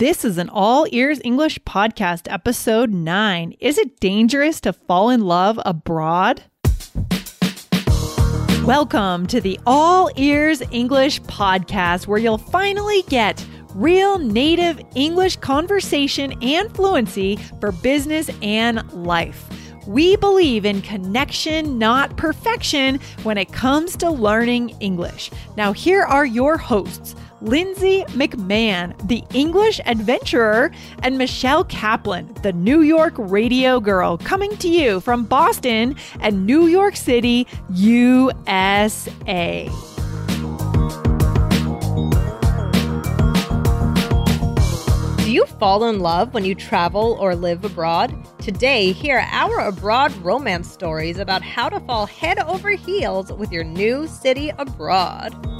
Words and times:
This 0.00 0.24
is 0.24 0.38
an 0.38 0.48
All 0.48 0.86
Ears 0.92 1.20
English 1.24 1.58
podcast, 1.58 2.22
episode 2.32 2.90
9. 2.90 3.54
Is 3.60 3.76
it 3.76 4.00
dangerous 4.00 4.58
to 4.62 4.72
fall 4.72 5.10
in 5.10 5.20
love 5.20 5.60
abroad? 5.66 6.42
Welcome 8.64 9.26
to 9.26 9.42
the 9.42 9.60
All 9.66 10.10
Ears 10.16 10.62
English 10.70 11.20
podcast, 11.24 12.06
where 12.06 12.18
you'll 12.18 12.38
finally 12.38 13.02
get 13.10 13.46
real 13.74 14.18
native 14.18 14.80
English 14.94 15.36
conversation 15.36 16.32
and 16.42 16.74
fluency 16.74 17.36
for 17.60 17.70
business 17.70 18.30
and 18.40 18.90
life. 18.94 19.50
We 19.86 20.16
believe 20.16 20.64
in 20.64 20.80
connection, 20.80 21.78
not 21.78 22.16
perfection, 22.16 23.00
when 23.22 23.36
it 23.36 23.52
comes 23.52 23.96
to 23.96 24.10
learning 24.10 24.70
English. 24.80 25.30
Now, 25.58 25.74
here 25.74 26.04
are 26.04 26.24
your 26.24 26.56
hosts. 26.56 27.14
Lindsay 27.42 28.04
McMahon, 28.08 28.94
the 29.08 29.24
English 29.32 29.80
adventurer, 29.86 30.70
and 31.02 31.16
Michelle 31.16 31.64
Kaplan, 31.64 32.34
the 32.42 32.52
New 32.52 32.82
York 32.82 33.14
radio 33.16 33.80
girl, 33.80 34.18
coming 34.18 34.54
to 34.58 34.68
you 34.68 35.00
from 35.00 35.24
Boston 35.24 35.96
and 36.20 36.46
New 36.46 36.66
York 36.66 36.96
City, 36.96 37.46
USA. 37.70 39.70
Do 45.16 45.32
you 45.32 45.46
fall 45.46 45.84
in 45.84 46.00
love 46.00 46.34
when 46.34 46.44
you 46.44 46.54
travel 46.54 47.16
or 47.18 47.34
live 47.34 47.64
abroad? 47.64 48.14
Today, 48.40 48.92
hear 48.92 49.24
our 49.30 49.60
abroad 49.60 50.14
romance 50.16 50.70
stories 50.70 51.18
about 51.18 51.40
how 51.40 51.70
to 51.70 51.80
fall 51.80 52.04
head 52.04 52.38
over 52.40 52.72
heels 52.72 53.32
with 53.32 53.50
your 53.50 53.64
new 53.64 54.06
city 54.08 54.50
abroad. 54.58 55.59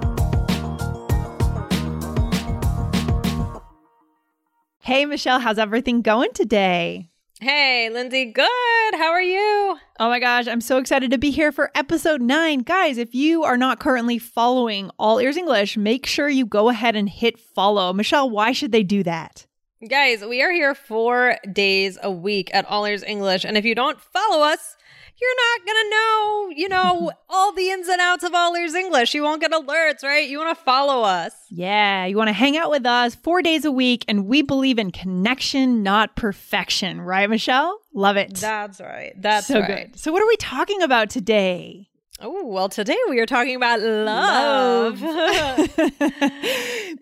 Hey, 4.91 5.05
Michelle, 5.05 5.39
how's 5.39 5.57
everything 5.57 6.01
going 6.01 6.33
today? 6.33 7.07
Hey, 7.39 7.89
Lindsay, 7.89 8.25
good. 8.25 8.95
How 8.95 9.11
are 9.11 9.21
you? 9.21 9.77
Oh 10.01 10.09
my 10.09 10.19
gosh, 10.19 10.49
I'm 10.49 10.59
so 10.59 10.79
excited 10.79 11.11
to 11.11 11.17
be 11.17 11.31
here 11.31 11.53
for 11.53 11.71
episode 11.75 12.21
nine. 12.21 12.59
Guys, 12.59 12.97
if 12.97 13.15
you 13.15 13.45
are 13.45 13.55
not 13.55 13.79
currently 13.79 14.17
following 14.17 14.91
All 14.99 15.19
Ears 15.19 15.37
English, 15.37 15.77
make 15.77 16.05
sure 16.05 16.27
you 16.27 16.45
go 16.45 16.67
ahead 16.67 16.97
and 16.97 17.07
hit 17.07 17.39
follow. 17.39 17.93
Michelle, 17.93 18.29
why 18.29 18.51
should 18.51 18.73
they 18.73 18.83
do 18.83 19.01
that? 19.03 19.47
Guys, 19.89 20.25
we 20.25 20.41
are 20.41 20.51
here 20.51 20.75
four 20.75 21.37
days 21.53 21.97
a 22.03 22.11
week 22.11 22.51
at 22.53 22.65
All 22.65 22.83
Ears 22.83 23.01
English. 23.01 23.45
And 23.45 23.57
if 23.57 23.63
you 23.63 23.75
don't 23.75 24.01
follow 24.01 24.43
us, 24.43 24.75
you're 25.21 25.35
not 25.35 25.65
going 25.65 25.83
to 25.83 25.89
know, 25.89 26.49
you 26.55 26.69
know, 26.69 27.11
all 27.29 27.51
the 27.53 27.69
ins 27.69 27.87
and 27.87 28.01
outs 28.01 28.23
of 28.23 28.33
All 28.33 28.55
Ears 28.55 28.73
English. 28.73 29.13
You 29.13 29.23
won't 29.23 29.41
get 29.41 29.51
alerts, 29.51 30.03
right? 30.03 30.27
You 30.27 30.39
want 30.39 30.57
to 30.57 30.63
follow 30.63 31.03
us. 31.03 31.33
Yeah, 31.49 32.05
you 32.05 32.17
want 32.17 32.29
to 32.29 32.33
hang 32.33 32.57
out 32.57 32.71
with 32.71 32.85
us 32.85 33.13
four 33.15 33.41
days 33.41 33.63
a 33.63 33.71
week, 33.71 34.03
and 34.07 34.25
we 34.25 34.41
believe 34.41 34.79
in 34.79 34.91
connection, 34.91 35.83
not 35.83 36.15
perfection, 36.15 37.01
right, 37.01 37.29
Michelle? 37.29 37.79
Love 37.93 38.17
it. 38.17 38.35
That's 38.35 38.81
right. 38.81 39.13
That's 39.15 39.47
so 39.47 39.59
right. 39.59 39.91
good. 39.91 39.99
So, 39.99 40.11
what 40.11 40.23
are 40.23 40.27
we 40.27 40.37
talking 40.37 40.81
about 40.81 41.09
today? 41.09 41.87
Oh, 42.23 42.45
well, 42.45 42.69
today 42.69 42.97
we 43.09 43.19
are 43.19 43.25
talking 43.25 43.55
about 43.55 43.79
love. 43.81 44.99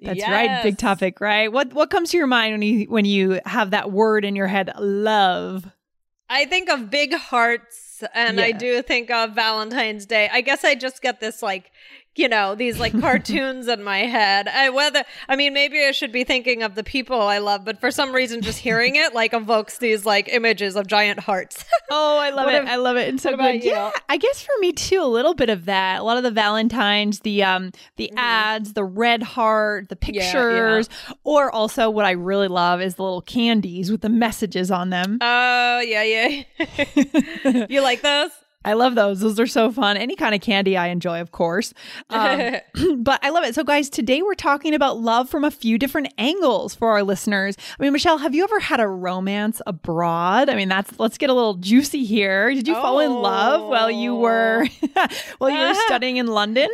That's 0.01 0.23
right, 0.23 0.63
big 0.63 0.77
topic, 0.77 1.19
right? 1.19 1.51
What 1.51 1.73
what 1.73 1.89
comes 1.89 2.11
to 2.11 2.17
your 2.17 2.27
mind 2.27 2.53
when 2.53 2.61
you 2.61 2.85
when 2.85 3.05
you 3.05 3.41
have 3.45 3.71
that 3.71 3.91
word 3.91 4.23
in 4.23 4.37
your 4.37 4.47
head, 4.47 4.71
love? 4.77 5.69
I 6.29 6.45
think 6.45 6.69
of 6.69 6.89
big 6.89 7.13
hearts 7.13 7.88
and 8.13 8.39
I 8.39 8.51
do 8.51 8.81
think 8.81 9.09
of 9.11 9.31
Valentine's 9.31 10.05
Day. 10.05 10.29
I 10.31 10.41
guess 10.41 10.63
I 10.63 10.75
just 10.75 11.01
get 11.01 11.19
this 11.19 11.41
like, 11.41 11.71
you 12.19 12.27
know, 12.27 12.53
these 12.53 12.79
like 12.79 12.99
cartoons 13.01 13.67
in 13.67 13.81
my 13.83 13.99
head. 13.99 14.47
I 14.47 14.69
whether 14.69 15.03
I 15.29 15.35
mean 15.35 15.53
maybe 15.53 15.83
I 15.83 15.91
should 15.91 16.11
be 16.11 16.23
thinking 16.23 16.61
of 16.63 16.75
the 16.75 16.83
people 16.83 17.21
I 17.21 17.37
love, 17.37 17.63
but 17.65 17.79
for 17.79 17.91
some 17.91 18.11
reason 18.13 18.41
just 18.41 18.59
hearing 18.59 18.95
it 18.97 19.13
like 19.13 19.33
evokes 19.33 19.77
these 19.77 20.05
like 20.05 20.27
images 20.29 20.75
of 20.75 20.85
giant 20.87 21.21
hearts. 21.21 21.63
Oh, 21.91 22.19
I 22.19 22.29
love 22.29 22.47
it. 22.49 22.53
ab- 22.53 22.67
I 22.67 22.75
love 22.75 22.97
it. 22.97 23.11
It's 23.15 23.23
so 23.23 23.35
good. 23.35 23.63
you? 23.63 23.71
Yeah, 23.71 23.89
I 24.09 24.17
guess 24.17 24.43
for 24.43 24.51
me 24.59 24.71
too, 24.73 25.01
a 25.01 25.07
little 25.09 25.33
bit 25.33 25.49
of 25.49 25.65
that. 25.65 26.01
A 26.01 26.03
lot 26.03 26.17
of 26.17 26.23
the 26.23 26.29
Valentines, 26.29 27.21
the 27.21 27.41
um, 27.43 27.71
the 27.95 28.11
ads, 28.15 28.73
the 28.73 28.83
red 28.83 29.23
heart, 29.23 29.89
the 29.89 29.95
Mm-hmm. 29.95 30.13
Yeah, 30.15 30.21
yeah. 30.21 30.31
pictures, 30.31 30.89
or 31.23 31.51
also 31.51 31.89
what 31.89 32.05
I 32.05 32.11
really 32.11 32.47
love 32.47 32.79
is 32.81 32.93
the 32.95 33.03
little 33.03 33.21
candies 33.23 33.89
with 33.91 34.01
the 34.01 34.09
messages 34.09 34.69
on 34.71 34.91
them. 34.91 35.17
Oh, 35.21 35.79
yeah, 35.79 36.03
yeah. 36.03 37.65
you 37.69 37.81
like 37.81 38.01
those? 38.01 38.29
I 38.65 38.73
love 38.73 38.95
those. 38.95 39.21
Those 39.21 39.39
are 39.39 39.47
so 39.47 39.71
fun. 39.71 39.95
Any 39.95 40.17
kind 40.17 40.35
of 40.35 40.41
candy 40.41 40.75
I 40.75 40.87
enjoy, 40.87 41.21
of 41.21 41.31
course. 41.31 41.73
Um, 42.09 42.57
but 42.97 43.19
I 43.23 43.29
love 43.29 43.45
it. 43.45 43.55
So, 43.55 43.63
guys, 43.63 43.89
today 43.89 44.21
we're 44.21 44.33
talking 44.35 44.73
about 44.73 44.99
love 44.99 45.29
from 45.29 45.45
a 45.45 45.51
few 45.51 45.77
different 45.77 46.13
angles 46.17 46.75
for 46.75 46.89
our 46.89 47.03
listeners. 47.03 47.55
I 47.79 47.83
mean, 47.83 47.93
Michelle, 47.93 48.17
have 48.17 48.35
you 48.35 48.43
ever 48.43 48.59
had 48.59 48.81
a 48.81 48.87
romance 48.87 49.61
abroad? 49.65 50.49
I 50.49 50.55
mean, 50.55 50.67
that's 50.67 50.99
let's 50.99 51.17
get 51.17 51.29
a 51.29 51.33
little 51.33 51.53
juicy 51.55 52.03
here. 52.03 52.53
Did 52.53 52.67
you 52.67 52.73
fall 52.75 52.99
in 52.99 53.13
love 53.13 53.69
while 53.69 53.89
you 53.89 54.15
were 54.15 54.65
while 55.37 55.49
you 55.49 55.67
were 55.67 55.73
studying 55.87 56.17
in 56.17 56.27
London? 56.27 56.69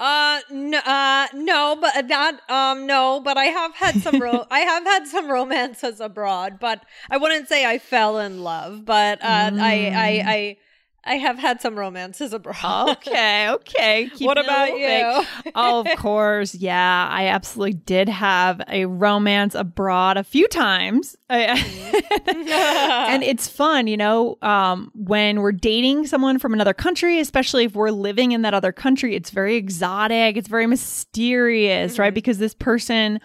Uh 0.00 0.40
no, 0.50 0.78
uh 0.78 1.28
no, 1.34 1.78
but 1.80 2.08
not 2.08 2.50
um 2.50 2.84
no, 2.84 3.20
but 3.24 3.36
I 3.38 3.44
have 3.44 3.76
had 3.76 3.94
some 4.02 4.20
ro- 4.20 4.44
I 4.50 4.58
have 4.60 4.82
had 4.82 5.06
some 5.06 5.30
romances 5.30 6.00
abroad, 6.00 6.58
but 6.58 6.84
I 7.08 7.16
wouldn't 7.16 7.48
say 7.48 7.64
I 7.64 7.78
fell 7.78 8.18
in 8.18 8.42
love, 8.42 8.84
but 8.84 9.22
uh 9.22 9.52
I 9.54 9.92
I 9.94 10.24
I 10.26 10.56
I 11.06 11.14
have 11.16 11.38
had 11.38 11.60
some 11.60 11.78
romances 11.78 12.32
abroad. 12.32 12.90
Okay, 12.96 13.48
okay. 13.50 14.10
Keep 14.14 14.26
What 14.26 14.38
about 14.38 14.76
you? 14.78 15.52
oh, 15.54 15.80
of 15.80 15.86
course. 15.98 16.54
Yeah, 16.54 17.08
I 17.10 17.26
absolutely 17.26 17.74
did 17.74 18.08
have 18.08 18.60
a 18.68 18.86
romance 18.86 19.54
abroad 19.54 20.16
a 20.16 20.24
few 20.24 20.48
times. 20.48 21.16
And 22.34 23.22
it's 23.22 23.48
fun, 23.48 23.86
you 23.86 23.96
know, 23.96 24.38
um, 24.42 24.90
when 24.94 25.40
we're 25.40 25.52
dating 25.52 26.06
someone 26.06 26.38
from 26.38 26.52
another 26.52 26.74
country, 26.74 27.20
especially 27.20 27.64
if 27.64 27.74
we're 27.74 27.90
living 27.90 28.32
in 28.32 28.42
that 28.42 28.54
other 28.54 28.72
country, 28.72 29.14
it's 29.14 29.30
very 29.30 29.56
exotic, 29.56 30.36
it's 30.36 30.48
very 30.48 30.66
mysterious, 30.66 31.98
right? 31.98 32.14
Because 32.14 32.38
this 32.38 32.54
person 32.54 33.20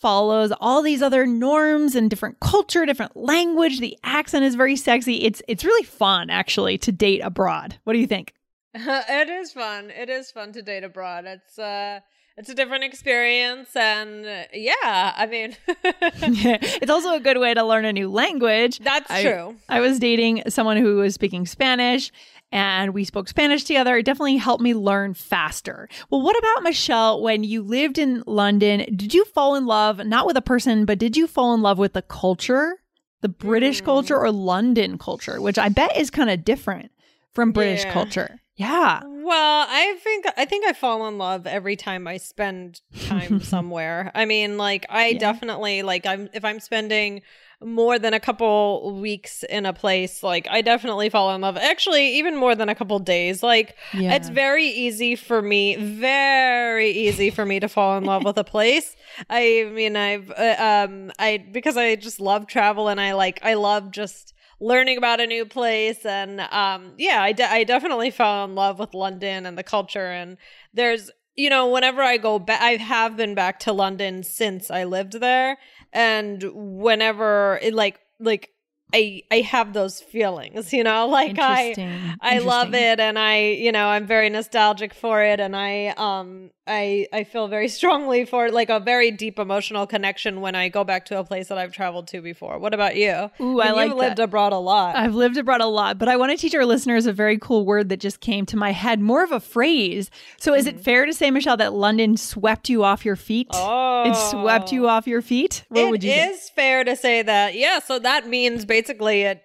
follows 0.00 0.52
all 0.60 0.82
these 0.82 1.02
other 1.02 1.26
norms 1.26 1.94
and 1.94 2.08
different 2.08 2.40
culture, 2.40 2.86
different 2.86 3.16
language. 3.16 3.80
The 3.80 3.98
accent 4.04 4.44
is 4.44 4.54
very 4.54 4.76
sexy. 4.76 5.24
It's 5.24 5.42
it's 5.48 5.64
really 5.64 5.84
fun 5.84 6.30
actually 6.30 6.78
to 6.78 6.92
date 6.92 7.20
abroad. 7.20 7.78
What 7.84 7.92
do 7.94 7.98
you 7.98 8.06
think? 8.06 8.34
it 8.74 9.28
is 9.28 9.52
fun. 9.52 9.90
It 9.90 10.08
is 10.08 10.30
fun 10.30 10.52
to 10.52 10.62
date 10.62 10.84
abroad. 10.84 11.24
It's 11.26 11.58
uh 11.58 12.00
it's 12.36 12.48
a 12.48 12.54
different 12.54 12.84
experience 12.84 13.74
and 13.74 14.24
uh, 14.24 14.44
yeah, 14.52 15.12
I 15.16 15.26
mean 15.26 15.56
it's 15.84 16.90
also 16.90 17.14
a 17.14 17.20
good 17.20 17.38
way 17.38 17.52
to 17.54 17.64
learn 17.64 17.84
a 17.84 17.92
new 17.92 18.08
language. 18.08 18.78
That's 18.78 19.10
I- 19.10 19.22
true. 19.22 19.56
I 19.68 19.80
was 19.80 19.98
dating 19.98 20.44
someone 20.48 20.76
who 20.76 20.96
was 20.96 21.14
speaking 21.14 21.46
Spanish 21.46 22.12
and 22.50 22.94
we 22.94 23.04
spoke 23.04 23.28
Spanish 23.28 23.64
together. 23.64 23.96
It 23.96 24.04
definitely 24.04 24.36
helped 24.38 24.62
me 24.62 24.74
learn 24.74 25.14
faster. 25.14 25.88
Well, 26.10 26.22
what 26.22 26.38
about 26.38 26.62
Michelle? 26.62 27.22
When 27.22 27.44
you 27.44 27.62
lived 27.62 27.98
in 27.98 28.22
London, 28.26 28.80
did 28.96 29.12
you 29.14 29.24
fall 29.26 29.54
in 29.54 29.66
love 29.66 29.98
not 30.06 30.26
with 30.26 30.36
a 30.36 30.42
person, 30.42 30.84
but 30.84 30.98
did 30.98 31.16
you 31.16 31.26
fall 31.26 31.54
in 31.54 31.62
love 31.62 31.78
with 31.78 31.92
the 31.92 32.02
culture, 32.02 32.78
the 33.20 33.28
British 33.28 33.82
Mm. 33.82 33.84
culture 33.84 34.16
or 34.18 34.30
London 34.32 34.96
culture, 34.98 35.40
which 35.40 35.58
I 35.58 35.68
bet 35.68 35.96
is 35.96 36.10
kind 36.10 36.30
of 36.30 36.44
different 36.44 36.90
from 37.32 37.52
British 37.52 37.84
Yeah. 37.84 37.92
culture? 37.92 38.40
Yeah. 38.56 39.02
Well, 39.04 39.66
I 39.68 39.94
think 40.02 40.24
I 40.36 40.44
think 40.46 40.66
I 40.66 40.72
fall 40.72 41.06
in 41.06 41.18
love 41.18 41.46
every 41.46 41.76
time 41.76 42.08
I 42.08 42.16
spend 42.16 42.80
time 43.06 43.40
somewhere. 43.42 44.10
I 44.14 44.24
mean, 44.24 44.56
like 44.56 44.86
I 44.88 45.10
Yeah. 45.12 45.18
definitely 45.18 45.82
like 45.82 46.06
I'm 46.06 46.28
if 46.32 46.44
I'm 46.44 46.60
spending 46.60 47.22
more 47.64 47.98
than 47.98 48.14
a 48.14 48.20
couple 48.20 49.00
weeks 49.00 49.42
in 49.42 49.66
a 49.66 49.72
place, 49.72 50.22
like 50.22 50.46
I 50.48 50.62
definitely 50.62 51.08
fall 51.08 51.34
in 51.34 51.40
love. 51.40 51.56
Actually, 51.56 52.16
even 52.16 52.36
more 52.36 52.54
than 52.54 52.68
a 52.68 52.74
couple 52.74 52.98
days. 53.00 53.42
Like 53.42 53.76
Yeah. 53.94 54.14
it's 54.14 54.28
very 54.28 54.66
easy 54.66 55.16
for 55.16 55.42
me, 55.42 55.74
very 55.76 56.90
easy 56.90 57.30
for 57.30 57.44
me 57.44 57.58
to 57.60 57.68
fall 57.68 57.98
in 57.98 58.04
love 58.04 58.24
with 58.24 58.38
a 58.38 58.44
place. 58.44 58.94
I 59.30 59.70
mean, 59.72 59.96
I've 59.96 60.30
uh, 60.30 60.56
um 60.58 61.10
I 61.18 61.38
because 61.50 61.76
I 61.76 61.96
just 61.96 62.20
love 62.20 62.46
travel 62.46 62.88
and 62.88 63.00
I 63.00 63.14
like 63.14 63.40
I 63.42 63.54
love 63.54 63.90
just 63.90 64.34
learning 64.60 64.98
about 64.98 65.20
a 65.20 65.26
new 65.26 65.46
place 65.46 66.04
and 66.04 66.40
um 66.40 66.92
yeah 66.98 67.22
I, 67.22 67.30
de- 67.30 67.48
I 67.48 67.62
definitely 67.62 68.10
fell 68.10 68.44
in 68.44 68.56
love 68.56 68.80
with 68.80 68.92
london 68.92 69.46
and 69.46 69.56
the 69.56 69.62
culture 69.62 70.06
and 70.06 70.36
there's 70.74 71.12
you 71.38 71.48
know 71.48 71.68
whenever 71.68 72.02
i 72.02 72.16
go 72.18 72.38
back 72.38 72.60
i 72.60 72.72
have 72.72 73.16
been 73.16 73.34
back 73.34 73.60
to 73.60 73.72
london 73.72 74.22
since 74.22 74.70
i 74.70 74.84
lived 74.84 75.14
there 75.20 75.56
and 75.92 76.44
whenever 76.52 77.58
it 77.62 77.72
like 77.72 78.00
like 78.20 78.50
I 78.94 79.22
I 79.30 79.40
have 79.40 79.74
those 79.74 80.00
feelings, 80.00 80.72
you 80.72 80.82
know, 80.82 81.08
like 81.18 81.38
I 81.38 81.76
Interesting. 81.76 82.16
I 82.22 82.38
love 82.38 82.68
Interesting. 82.68 82.84
it 82.84 83.00
and 83.00 83.18
I, 83.18 83.48
you 83.50 83.70
know, 83.70 83.86
I'm 83.88 84.06
very 84.06 84.30
nostalgic 84.30 84.94
for 84.94 85.22
it 85.22 85.40
and 85.40 85.54
I 85.54 85.88
um 85.88 86.50
I 86.68 87.06
I 87.12 87.24
feel 87.24 87.48
very 87.48 87.68
strongly 87.78 88.24
for 88.24 88.50
like 88.50 88.70
a 88.70 88.80
very 88.80 89.10
deep 89.10 89.38
emotional 89.38 89.86
connection 89.86 90.40
when 90.40 90.54
I 90.54 90.68
go 90.68 90.84
back 90.84 91.06
to 91.06 91.18
a 91.18 91.24
place 91.24 91.48
that 91.48 91.58
I've 91.58 91.72
traveled 91.72 92.08
to 92.08 92.20
before. 92.20 92.58
What 92.58 92.74
about 92.74 92.96
you? 92.96 93.30
Ooh, 93.40 93.60
I 93.60 93.70
like 93.70 93.88
You've 93.88 93.98
lived 93.98 94.16
that. 94.18 94.24
abroad 94.24 94.52
a 94.52 94.58
lot. 94.58 94.96
I've 94.96 95.14
lived 95.14 95.36
abroad 95.36 95.60
a 95.60 95.66
lot, 95.66 95.98
but 95.98 96.08
I 96.08 96.16
want 96.16 96.32
to 96.32 96.36
teach 96.36 96.54
our 96.54 96.64
listeners 96.64 97.06
a 97.06 97.12
very 97.12 97.38
cool 97.38 97.64
word 97.64 97.88
that 97.88 97.98
just 98.00 98.20
came 98.20 98.46
to 98.46 98.56
my 98.56 98.72
head, 98.72 99.00
more 99.00 99.24
of 99.24 99.32
a 99.32 99.40
phrase. 99.40 100.10
So, 100.38 100.54
is 100.54 100.66
it 100.66 100.76
mm-hmm. 100.76 100.84
fair 100.84 101.06
to 101.06 101.12
say, 101.12 101.30
Michelle, 101.30 101.56
that 101.56 101.72
London 101.72 102.16
swept 102.16 102.68
you 102.68 102.84
off 102.84 103.04
your 103.04 103.16
feet? 103.16 103.48
oh. 103.52 104.10
It 104.10 104.14
swept 104.14 104.72
you 104.72 104.86
oh. 104.86 104.90
off 104.90 105.06
your 105.06 105.22
feet? 105.22 105.64
What 105.68 105.80
It 105.80 105.90
would 105.90 106.04
you 106.04 106.12
say? 106.12 106.28
is 106.28 106.50
fair 106.50 106.84
to 106.84 106.94
say 106.96 107.22
that. 107.22 107.54
Yeah, 107.54 107.80
so 107.80 107.98
that 107.98 108.28
means 108.28 108.64
basically 108.64 109.22
it 109.22 109.42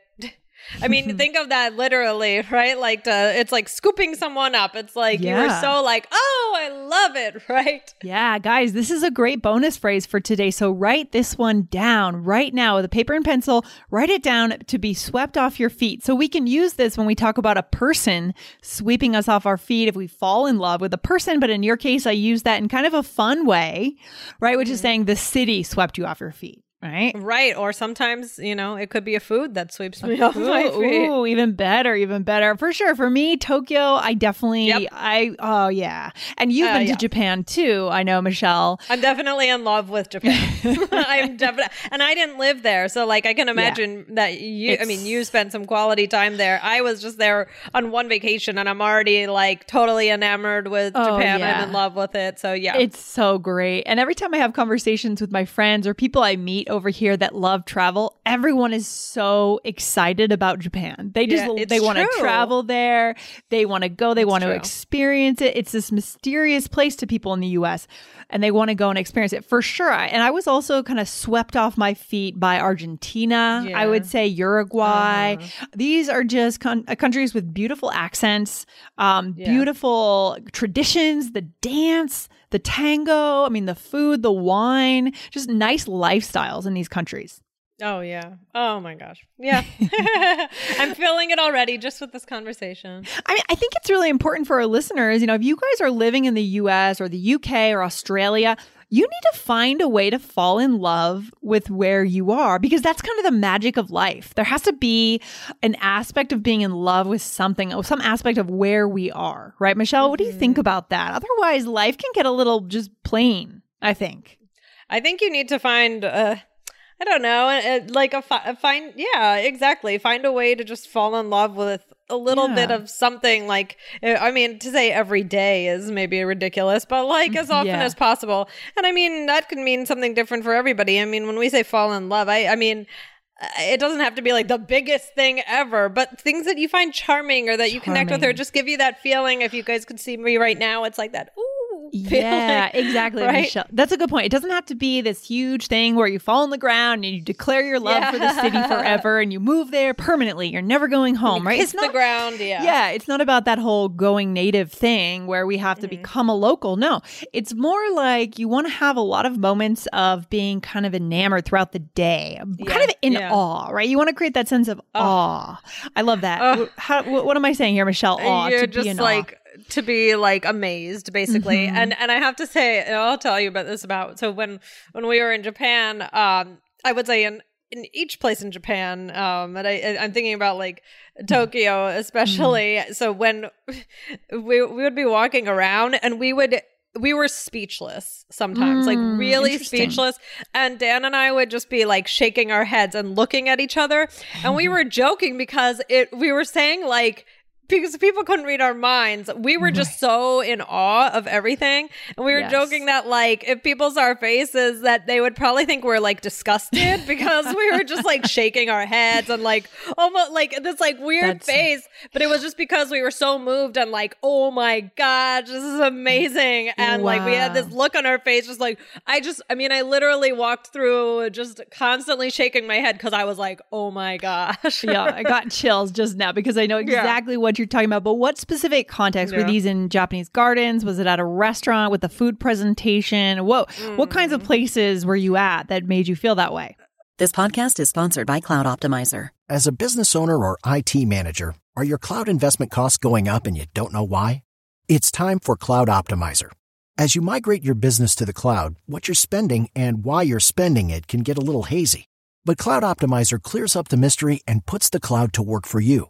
I 0.82 0.88
mean, 0.88 1.08
mm-hmm. 1.08 1.18
think 1.18 1.36
of 1.36 1.50
that 1.50 1.76
literally, 1.76 2.42
right? 2.52 2.78
Like 2.78 3.04
to, 3.04 3.40
it's 3.40 3.52
like 3.52 3.70
scooping 3.70 4.16
someone 4.16 4.56
up. 4.56 4.76
It's 4.76 4.96
like 4.96 5.22
you 5.22 5.34
were 5.34 5.50
so 5.62 5.82
like, 5.84 6.08
"Oh, 6.12 6.58
I 6.58 6.70
love 6.70 7.16
it," 7.16 7.44
right? 7.50 7.94
Yeah, 8.04 8.40
guys, 8.40 8.74
this 8.74 8.90
is 8.90 9.04
a 9.04 9.12
great 9.12 9.42
bonus 9.42 9.78
phrase 9.78 10.06
for 10.06 10.20
today. 10.20 10.52
So 10.52 10.72
write 10.72 11.12
this 11.12 11.38
one 11.38 11.68
down 11.70 12.24
right 12.24 12.54
now 12.54 12.76
with 12.76 12.86
a 12.86 12.90
paper 12.90 13.14
and 13.14 13.26
pencil. 13.26 13.66
Write 13.92 14.10
it 14.10 14.24
down 14.24 14.60
to 14.68 14.78
be 14.78 14.94
swept 14.94 15.38
off 15.38 15.60
your 15.60 15.70
feet. 15.70 16.04
So 16.04 16.16
we 16.16 16.28
can 16.28 16.48
use 16.48 16.74
this 16.74 16.98
when 16.98 17.08
we 17.08 17.16
talk 17.16 17.38
about 17.38 17.58
a 17.58 17.64
person 17.64 18.34
sweeping 18.62 19.16
us 19.16 19.28
off 19.28 19.46
our 19.46 19.58
feet 19.58 19.88
if 19.88 19.96
we 19.96 20.08
fall 20.08 20.48
in 20.48 20.58
love 20.58 20.82
with 20.82 20.94
a 20.94 20.98
person. 20.98 21.40
But 21.40 21.50
in 21.50 21.64
your 21.64 21.78
case, 21.78 22.08
I 22.08 22.12
use 22.12 22.44
that 22.44 22.62
in 22.62 22.70
kind 22.70 22.86
of 22.86 22.94
a 22.94 23.04
fun 23.04 23.46
way, 23.46 23.96
right? 24.40 24.58
Which 24.58 24.70
is 24.70 24.80
mm-hmm. 24.80 24.84
saying 24.84 25.06
the 25.06 25.16
city 25.16 25.64
swept 25.64 25.98
you 25.98 26.06
off 26.06 26.20
your 26.20 26.32
feet, 26.32 26.63
right? 26.84 27.14
Right, 27.16 27.56
or 27.56 27.72
sometimes, 27.74 28.38
you 28.38 28.54
know, 28.56 28.76
it 28.76 28.90
could 28.90 29.04
be 29.06 29.16
a 29.16 29.20
food 29.20 29.54
that 29.56 29.72
sweeps 29.74 30.04
me 30.04 30.22
off 30.22 30.36
my 30.36 30.64
feet. 30.64 31.08
ooh, 31.10 31.26
even 31.26 31.54
better, 31.54 31.96
even 31.96 32.24
better. 32.24 32.56
For 32.58 32.74
sure. 32.74 32.96
For 32.96 33.10
me, 33.10 33.38
Tokyo, 33.38 33.80
I 33.96 34.14
definitely, 34.14 34.68
Yep. 34.68 34.90
I, 34.92 35.36
oh 35.40 35.68
yeah. 35.70 36.12
And 36.38 36.52
you've 36.52 36.70
Uh, 36.70 36.74
been 36.80 36.88
yeah. 36.88 36.94
to 36.94 37.00
Japan 37.00 37.44
too, 37.44 37.88
I 37.92 38.04
know, 38.04 38.22
Michelle. 38.22 38.80
I'm 38.90 39.02
definitely 39.02 39.50
in 39.50 39.64
love 39.64 39.90
with 39.90 40.10
Japan. 40.10 40.34
I'm 40.92 41.38
definitely, 41.38 41.74
and 41.92 42.04
I 42.04 42.14
didn't 42.14 42.38
live 42.38 42.64
there, 42.64 42.88
so 42.90 43.06
like 43.06 43.26
I 43.26 43.34
can 43.34 43.50
imagine 43.50 44.06
that 44.16 44.40
you. 44.42 44.78
I 44.80 44.86
mean, 44.86 45.06
you 45.06 45.24
spent 45.24 45.52
some 45.52 45.66
quality 45.66 46.08
time 46.08 46.38
there. 46.38 46.60
I 46.62 46.82
was 46.82 47.02
just 47.02 47.18
there 47.18 47.48
on 47.74 47.92
one 47.92 48.10
vacation, 48.10 48.58
and 48.58 48.68
I'm 48.68 48.82
already 48.82 49.28
like 49.28 49.66
totally 49.68 50.10
enamored 50.10 50.68
with 50.68 50.94
Oh, 50.96 51.04
Japan. 51.18 51.40
yeah. 51.40 51.62
I'm 51.62 51.68
in 51.70 51.74
love 51.74 51.96
with 51.96 52.16
it. 52.16 52.40
So 52.40 52.54
yeah, 52.54 52.78
It's 52.78 53.00
so 53.00 53.38
great. 53.38 53.84
And 53.84 54.00
every 54.00 54.16
time 54.16 54.34
I 54.34 54.38
have 54.38 54.54
conversations 54.54 55.22
with 55.22 55.32
my 55.32 55.46
friends 55.46 55.88
or 55.88 55.94
people 55.94 56.22
I 56.24 56.36
meet 56.36 56.70
over 56.74 56.90
here 56.90 57.16
that 57.16 57.36
love 57.36 57.66
travel, 57.66 58.20
everyone 58.26 58.74
is 58.74 58.88
so 58.88 59.62
excited 59.64 60.32
about 60.32 60.60
Japan. 60.60 61.12
They 61.14 61.28
just 61.28 61.44
Yeah, 61.58 61.66
they 61.66 61.80
want 61.80 62.00
to 62.00 62.08
travel 62.20 62.64
there. 62.64 63.16
They 63.50 63.66
want 63.66 63.84
to 63.84 63.90
go, 63.90 64.14
they 64.14 64.26
want 64.26 64.44
to 64.44 64.50
experience 64.52 65.42
it. 65.42 65.56
It's 65.56 65.72
this 65.72 65.92
mysterious 65.92 66.68
place 66.68 66.96
to 66.98 67.08
people 67.08 67.34
in 67.34 67.40
the 67.40 67.50
US 67.50 67.88
and 68.30 68.42
they 68.44 68.52
want 68.52 68.70
to 68.70 68.76
go 68.76 68.90
and 68.90 68.98
experience 68.98 69.34
it 69.34 69.46
for 69.46 69.62
sure. 69.62 69.92
And 69.92 70.24
I 70.24 70.32
was 70.32 70.48
also 70.48 70.82
kind 70.84 71.00
of 71.00 71.08
swept 71.08 71.56
off 71.56 71.78
my 71.78 71.94
feet 71.94 72.40
by 72.40 72.60
Argentina. 72.60 73.66
Yeah. 73.68 73.78
I 73.80 73.86
would 73.88 74.06
say 74.06 74.26
Uruguay. 74.28 75.36
Uh-huh. 75.36 75.66
These 75.76 76.10
are 76.10 76.24
just 76.24 76.60
con- 76.60 76.86
uh, 76.88 76.96
countries 76.96 77.34
with 77.34 77.54
beautiful 77.54 77.92
accents, 77.92 78.66
um, 78.98 79.36
Yeah. 79.38 79.52
beautiful 79.52 80.38
traditions, 80.52 81.32
the 81.34 81.42
dance, 81.42 82.30
the 82.50 82.60
tango. 82.60 83.44
I 83.46 83.50
mean, 83.50 83.66
the 83.66 83.76
food, 83.76 84.22
the 84.24 84.32
wine, 84.32 85.14
just 85.32 85.50
nice 85.50 85.86
lifestyles 85.86 86.66
in 86.66 86.74
these 86.74 86.88
countries. 86.88 87.42
Oh 87.82 88.02
yeah, 88.02 88.34
oh 88.54 88.80
my 88.80 88.96
gosh, 88.96 89.26
yeah. 89.38 89.64
I'm 90.80 90.96
feeling 90.96 91.32
it 91.32 91.40
already 91.40 91.78
just 91.78 92.00
with 92.02 92.12
this 92.12 92.26
conversation. 92.26 93.06
I 93.26 93.34
mean, 93.34 93.44
I 93.50 93.56
think 93.56 93.74
it's 93.76 93.90
really 93.90 94.10
important 94.10 94.48
for 94.48 94.58
our 94.58 94.66
listeners. 94.66 95.22
You 95.22 95.28
know, 95.28 95.36
if 95.36 95.44
you 95.44 95.56
guys 95.56 95.82
are 95.82 95.92
living 95.92 96.26
in 96.26 96.34
the 96.34 96.44
US 96.44 97.02
or 97.02 97.10
the 97.10 97.36
UK 97.36 97.72
or 97.72 97.84
Australia, 97.84 98.58
you 98.90 99.02
need 99.02 99.32
to 99.32 99.40
find 99.40 99.82
a 99.82 99.90
way 99.90 100.12
to 100.12 100.20
fall 100.20 100.60
in 100.60 100.78
love 100.78 101.34
with 101.42 101.72
where 101.72 102.04
you 102.04 102.32
are 102.32 102.60
because 102.60 102.84
that's 102.84 103.02
kind 103.02 103.18
of 103.18 103.26
the 103.26 103.32
magic 103.32 103.76
of 103.76 103.90
life. 103.90 104.36
There 104.36 104.46
has 104.46 104.62
to 104.64 104.74
be 104.74 105.20
an 105.64 105.76
aspect 105.82 106.32
of 106.32 106.44
being 106.44 106.62
in 106.62 106.72
love 106.72 107.08
with 107.08 107.24
something, 107.24 107.74
or 107.74 107.84
some 107.84 108.02
aspect 108.02 108.38
of 108.38 108.52
where 108.52 108.88
we 108.88 109.10
are, 109.12 109.56
right? 109.60 109.76
Michelle, 109.76 110.12
what 110.12 110.20
do 110.20 110.26
you 110.26 110.32
think 110.32 110.60
about 110.60 110.92
that? 110.92 111.14
Otherwise, 111.14 111.66
life 111.66 111.98
can 111.98 112.12
get 112.14 112.28
a 112.28 112.32
little 112.32 112.62
just 112.62 112.92
plain, 113.04 113.64
I 113.82 113.96
think. 113.96 114.38
I 114.92 115.00
think 115.00 115.22
you 115.22 115.32
need 115.32 115.50
to 115.50 115.58
find 115.58 116.06
uh 116.06 116.36
I 117.02 117.06
don't 117.06 117.22
know, 117.22 117.48
uh, 117.50 117.80
like 117.90 118.14
a, 118.14 118.22
fi- 118.22 118.56
find 118.56 118.94
yeah, 118.96 119.36
exactly. 119.38 119.98
Find 119.98 120.26
a 120.26 120.32
way 120.32 120.56
to 120.56 120.64
just 120.64 120.88
fall 120.88 121.16
in 121.20 121.30
love 121.30 121.56
with 121.56 121.82
a 122.10 122.16
little 122.18 122.48
Yeah. 122.50 122.56
bit 122.56 122.72
of 122.72 122.90
something 122.90 123.48
like 123.48 123.78
uh, 124.04 124.16
I 124.20 124.32
mean, 124.32 124.60
to 124.60 124.72
say 124.72 124.92
every 124.92 125.24
day 125.24 125.68
is 125.68 125.90
maybe 125.92 126.24
ridiculous, 126.24 126.86
but 126.86 127.06
like 127.06 127.36
as 127.36 127.50
often 127.50 127.68
Yeah. 127.68 127.84
as 127.84 127.96
possible. 127.96 128.48
And 128.78 128.86
I 128.86 128.92
mean, 128.92 129.26
that 129.26 129.50
can 129.50 129.64
mean 129.64 129.86
something 129.86 130.14
different 130.14 130.44
for 130.44 130.54
everybody. 130.54 131.00
I 131.02 131.06
mean, 131.06 131.28
when 131.28 131.38
we 131.40 131.50
say 131.50 131.64
fall 131.64 131.94
in 131.94 132.10
love, 132.10 132.30
I 132.30 132.48
I 132.48 132.56
mean 132.56 132.86
uh, 133.42 133.48
it 133.62 133.80
doesn't 133.80 134.00
have 134.02 134.16
to 134.16 134.22
be 134.22 134.32
like 134.32 134.48
the 134.48 134.60
biggest 134.60 135.16
thing 135.16 135.42
ever, 135.48 135.90
but 135.90 136.22
things 136.22 136.46
that 136.46 136.58
you 136.60 136.70
find 136.70 136.94
charming 136.94 137.50
or 137.50 137.58
that 137.58 137.72
you 137.74 137.82
connect 137.82 138.12
with 138.12 138.24
or 138.24 138.32
just 138.32 138.54
give 138.54 138.68
you 138.68 138.78
that 138.78 139.02
feeling. 139.02 139.42
If 139.42 139.54
you 139.54 139.64
guys 139.64 139.86
could 139.86 140.00
see 140.00 140.16
me 140.18 140.38
right 140.38 140.58
now, 140.58 140.84
it's 140.84 141.00
like 141.00 141.14
that. 141.14 141.34
Ooh, 141.38 141.63
Yeah, 141.96 142.70
feeling, 142.72 142.88
exactly, 142.88 143.22
right? 143.24 143.44
Michelle. 143.44 143.66
That's 143.72 143.92
a 143.92 143.98
good 143.98 144.10
point. 144.10 144.26
It 144.26 144.32
doesn't 144.32 144.50
have 144.50 144.66
to 144.66 144.76
be 144.76 145.02
this 145.02 145.24
huge 145.24 145.68
thing 145.68 145.96
where 145.96 146.08
you 146.08 146.18
fall 146.18 146.42
on 146.42 146.50
the 146.50 146.58
ground 146.58 147.06
and 147.06 147.14
you 147.14 147.22
declare 147.22 147.62
your 147.62 147.80
love 147.80 148.12
for 148.12 148.18
the 148.18 148.34
city 148.42 148.58
forever 148.68 149.20
and 149.20 149.32
you 149.32 149.40
move 149.40 149.70
there 149.70 149.94
permanently. 149.94 150.48
You're 150.48 150.64
never 150.64 150.88
going 150.88 151.14
home, 151.14 151.46
right? 151.46 151.60
Kiss 151.60 151.72
the 151.74 151.90
ground. 151.92 152.40
Yeah. 152.40 152.64
Yeah, 152.64 152.90
it's 152.90 153.08
not 153.08 153.22
about 153.22 153.46
that 153.46 153.60
whole 153.60 153.90
going 153.90 154.34
native 154.34 154.72
thing 154.72 155.28
where 155.28 155.46
we 155.46 155.58
have 155.58 155.78
to 155.80 155.84
Mm-hmm. 155.88 156.02
become 156.02 156.30
a 156.30 156.36
local. 156.36 156.78
No, 156.78 157.02
it's 157.34 157.54
more 157.54 157.92
like 157.94 158.40
you 158.40 158.48
want 158.48 158.66
to 158.68 158.74
have 158.74 158.98
a 158.98 159.02
lot 159.02 159.26
of 159.26 159.38
moments 159.38 159.86
of 159.94 160.30
being 160.30 160.62
kind 160.62 160.86
of 160.86 160.96
enamored 160.96 161.46
throughout 161.46 161.74
the 161.74 161.80
day, 161.80 162.40
kind 162.66 162.84
of 162.90 162.96
in 163.02 163.14
yeah. 163.14 163.32
awe, 163.32 163.70
right? 163.70 163.88
You 163.88 163.98
want 163.98 164.08
to 164.10 164.16
create 164.16 164.34
that 164.34 164.48
sense 164.48 164.68
of 164.68 164.82
awe. 164.96 165.62
I 165.96 166.02
love 166.02 166.22
that. 166.22 166.42
Oh. 166.42 166.70
How, 166.78 167.04
what 167.04 167.36
am 167.38 167.46
I 167.46 167.54
saying 167.54 167.76
here, 167.76 167.86
Michelle? 167.86 168.18
Awe. 168.20 168.48
You're 168.48 168.62
to 168.62 168.68
be 168.68 168.74
just 168.74 168.88
in 168.88 169.00
awe. 169.00 169.04
like 169.04 169.38
to 169.70 169.82
be 169.82 170.16
like 170.16 170.46
amazed 170.46 171.12
basically 171.14 171.68
Mhm. 171.68 171.72
and 171.76 172.00
and 172.00 172.12
i 172.12 172.16
have 172.16 172.36
to 172.38 172.48
say 172.48 172.84
and 172.84 172.96
i'll 172.96 173.18
tell 173.18 173.40
you 173.40 173.48
about 173.50 173.66
this 173.66 173.84
about 173.84 174.20
so 174.20 174.32
when 174.32 174.60
when 174.94 175.08
we 175.08 175.20
were 175.22 175.32
in 175.32 175.44
japan 175.44 176.02
um 176.14 176.58
i 176.84 176.92
would 176.92 177.06
say 177.08 177.24
in 177.24 177.42
in 177.72 177.86
each 177.94 178.20
place 178.20 178.42
in 178.42 178.52
japan 178.52 179.10
um 179.16 179.56
and 179.58 179.68
i 179.68 179.98
i'm 180.00 180.12
thinking 180.12 180.34
about 180.34 180.58
like 180.58 180.82
tokyo 181.28 181.88
especially 181.88 182.82
so 182.92 183.12
when 183.12 183.50
we 184.32 184.40
we 184.64 184.84
would 184.84 184.96
be 184.96 185.06
walking 185.06 185.48
around 185.48 185.96
and 186.04 186.20
we 186.20 186.34
would 186.34 186.62
we 187.00 187.12
were 187.12 187.28
speechless 187.28 188.24
sometimes, 188.30 188.86
like 188.86 189.00
Mm, 189.00 189.18
really 189.18 189.58
speechless. 189.58 190.20
And 190.54 190.78
Dan 190.78 191.06
and 191.06 191.16
I 191.16 191.32
would 191.32 191.50
just 191.50 191.68
be 191.68 191.86
like 191.86 192.06
shaking 192.08 192.52
our 192.52 192.66
heads 192.66 192.94
and 192.94 193.16
looking 193.16 193.50
at 193.50 193.60
each 193.60 193.78
other. 193.78 194.08
And 194.44 194.54
we 194.54 194.68
were 194.68 194.84
joking 194.84 195.36
because 195.36 195.82
it 195.90 196.16
we 196.16 196.32
were 196.32 196.44
saying 196.44 196.86
like 196.86 197.26
because 197.82 197.98
people 197.98 198.24
couldn't 198.24 198.46
read 198.46 198.62
our 198.62 198.74
minds. 198.74 199.30
We 199.36 199.58
were 199.58 199.72
just 199.72 200.00
so 200.00 200.42
in 200.42 200.62
awe 200.62 201.10
of 201.12 201.28
everything. 201.28 201.90
And 202.18 202.26
we 202.26 202.32
were 202.34 202.40
Yes. 202.40 202.52
joking 202.52 202.86
that 202.88 203.08
like 203.08 203.44
if 203.48 203.64
people 203.64 203.92
saw 203.92 204.02
our 204.02 204.16
faces 204.16 204.82
that 204.82 205.08
they 205.08 205.22
would 205.22 205.36
probably 205.36 205.66
think 205.66 205.84
we're 205.84 206.00
like 206.00 206.22
disgusted 206.22 207.02
because 207.08 207.46
we 207.56 207.72
were 207.72 207.84
just 207.84 208.06
like 208.06 208.26
shaking 208.26 208.70
our 208.70 208.86
heads 208.86 209.30
and 209.30 209.44
like 209.44 209.70
almost 209.98 210.32
like 210.32 210.62
this 210.64 210.80
like 210.80 211.00
weird 211.00 211.40
That's- 211.42 211.46
face. 211.46 211.88
But 212.12 212.22
it 212.22 212.28
was 212.30 212.42
just 212.42 212.58
because 212.58 212.90
we 212.92 213.02
were 213.02 213.12
so 213.12 213.40
moved 213.40 213.78
and 213.78 213.92
like, 213.92 214.16
oh 214.24 214.52
my 214.52 214.82
gosh, 214.96 215.46
this 215.48 215.64
is 215.64 215.80
amazing. 215.80 216.70
And 216.78 217.04
like 217.04 217.26
we 217.26 217.34
had 217.34 217.54
this 217.54 217.70
look 217.72 217.96
on 217.96 218.06
our 218.06 218.20
face, 218.20 218.48
just 218.48 218.60
like 218.60 218.80
I 219.08 219.20
just 219.20 219.42
I 219.50 219.56
mean, 219.56 219.72
I 219.72 219.82
literally 219.82 220.32
walked 220.34 220.68
through 220.68 221.30
just 221.32 221.62
constantly 221.72 222.30
shaking 222.30 222.68
my 222.68 222.76
head 222.76 222.96
because 222.98 223.14
I 223.14 223.24
was 223.24 223.38
like, 223.38 223.62
oh 223.72 223.90
my 223.92 224.18
gosh. 224.18 224.84
yeah, 224.84 225.04
I 225.04 225.24
got 225.24 225.50
chills 225.52 225.92
just 225.92 226.18
now 226.18 226.32
because 226.32 226.58
I 226.58 226.66
know 226.66 226.78
Yeah. 226.78 227.00
exactly 227.00 227.38
what 227.38 227.58
you're 227.58 227.63
talking 227.66 227.86
about. 227.86 228.04
But 228.04 228.16
what 228.16 228.38
specific 228.38 228.88
context 228.88 229.36
were 229.36 229.44
these 229.44 229.66
in 229.66 229.90
Japanese 229.90 230.30
gardens? 230.30 230.84
Was 230.86 231.00
it 231.00 231.08
at 231.08 231.20
a 231.20 231.26
restaurant 231.26 231.92
with 231.92 232.04
a 232.04 232.10
food 232.10 232.40
presentation? 232.40 233.46
What 233.46 233.72
what 233.96 234.10
kinds 234.10 234.32
Mm. 234.32 234.36
of 234.36 234.44
places 234.44 235.06
were 235.06 235.16
you 235.16 235.36
at 235.38 235.68
that 235.68 235.86
made 235.86 236.08
you 236.08 236.16
feel 236.16 236.36
that 236.36 236.54
way? 236.54 236.76
This 237.20 237.32
podcast 237.32 237.80
is 237.80 237.90
sponsored 237.90 238.26
by 238.28 238.40
Cloud 238.40 238.66
Optimizer. 238.66 239.30
As 239.48 239.68
a 239.68 239.72
business 239.72 240.16
owner 240.16 240.38
or 240.38 240.58
IT 240.66 241.06
manager, 241.06 241.56
are 241.76 241.84
your 241.84 241.98
cloud 242.00 242.28
investment 242.28 242.72
costs 242.72 242.98
going 242.98 243.28
up 243.28 243.46
and 243.46 243.56
you 243.58 243.66
don't 243.74 243.94
know 243.94 244.04
why? 244.04 244.44
It's 244.88 245.12
time 245.12 245.40
for 245.40 245.56
Cloud 245.56 245.88
Optimizer. 245.88 246.50
As 246.98 247.16
you 247.16 247.22
migrate 247.22 247.64
your 247.64 247.76
business 247.76 248.16
to 248.16 248.26
the 248.26 248.34
cloud, 248.34 248.76
what 248.86 249.08
you're 249.08 249.16
spending 249.16 249.70
and 249.76 250.04
why 250.04 250.24
you're 250.24 250.40
spending 250.40 250.90
it 250.90 251.08
can 251.08 251.22
get 251.22 251.38
a 251.38 251.42
little 251.42 251.64
hazy. 251.64 252.06
But 252.46 252.58
Cloud 252.58 252.84
Optimizer 252.84 253.42
clears 253.42 253.76
up 253.76 253.88
the 253.88 253.98
mystery 253.98 254.42
and 254.48 254.66
puts 254.66 254.90
the 254.90 255.00
cloud 255.00 255.34
to 255.34 255.42
work 255.44 255.66
for 255.66 255.80
you. 255.80 256.10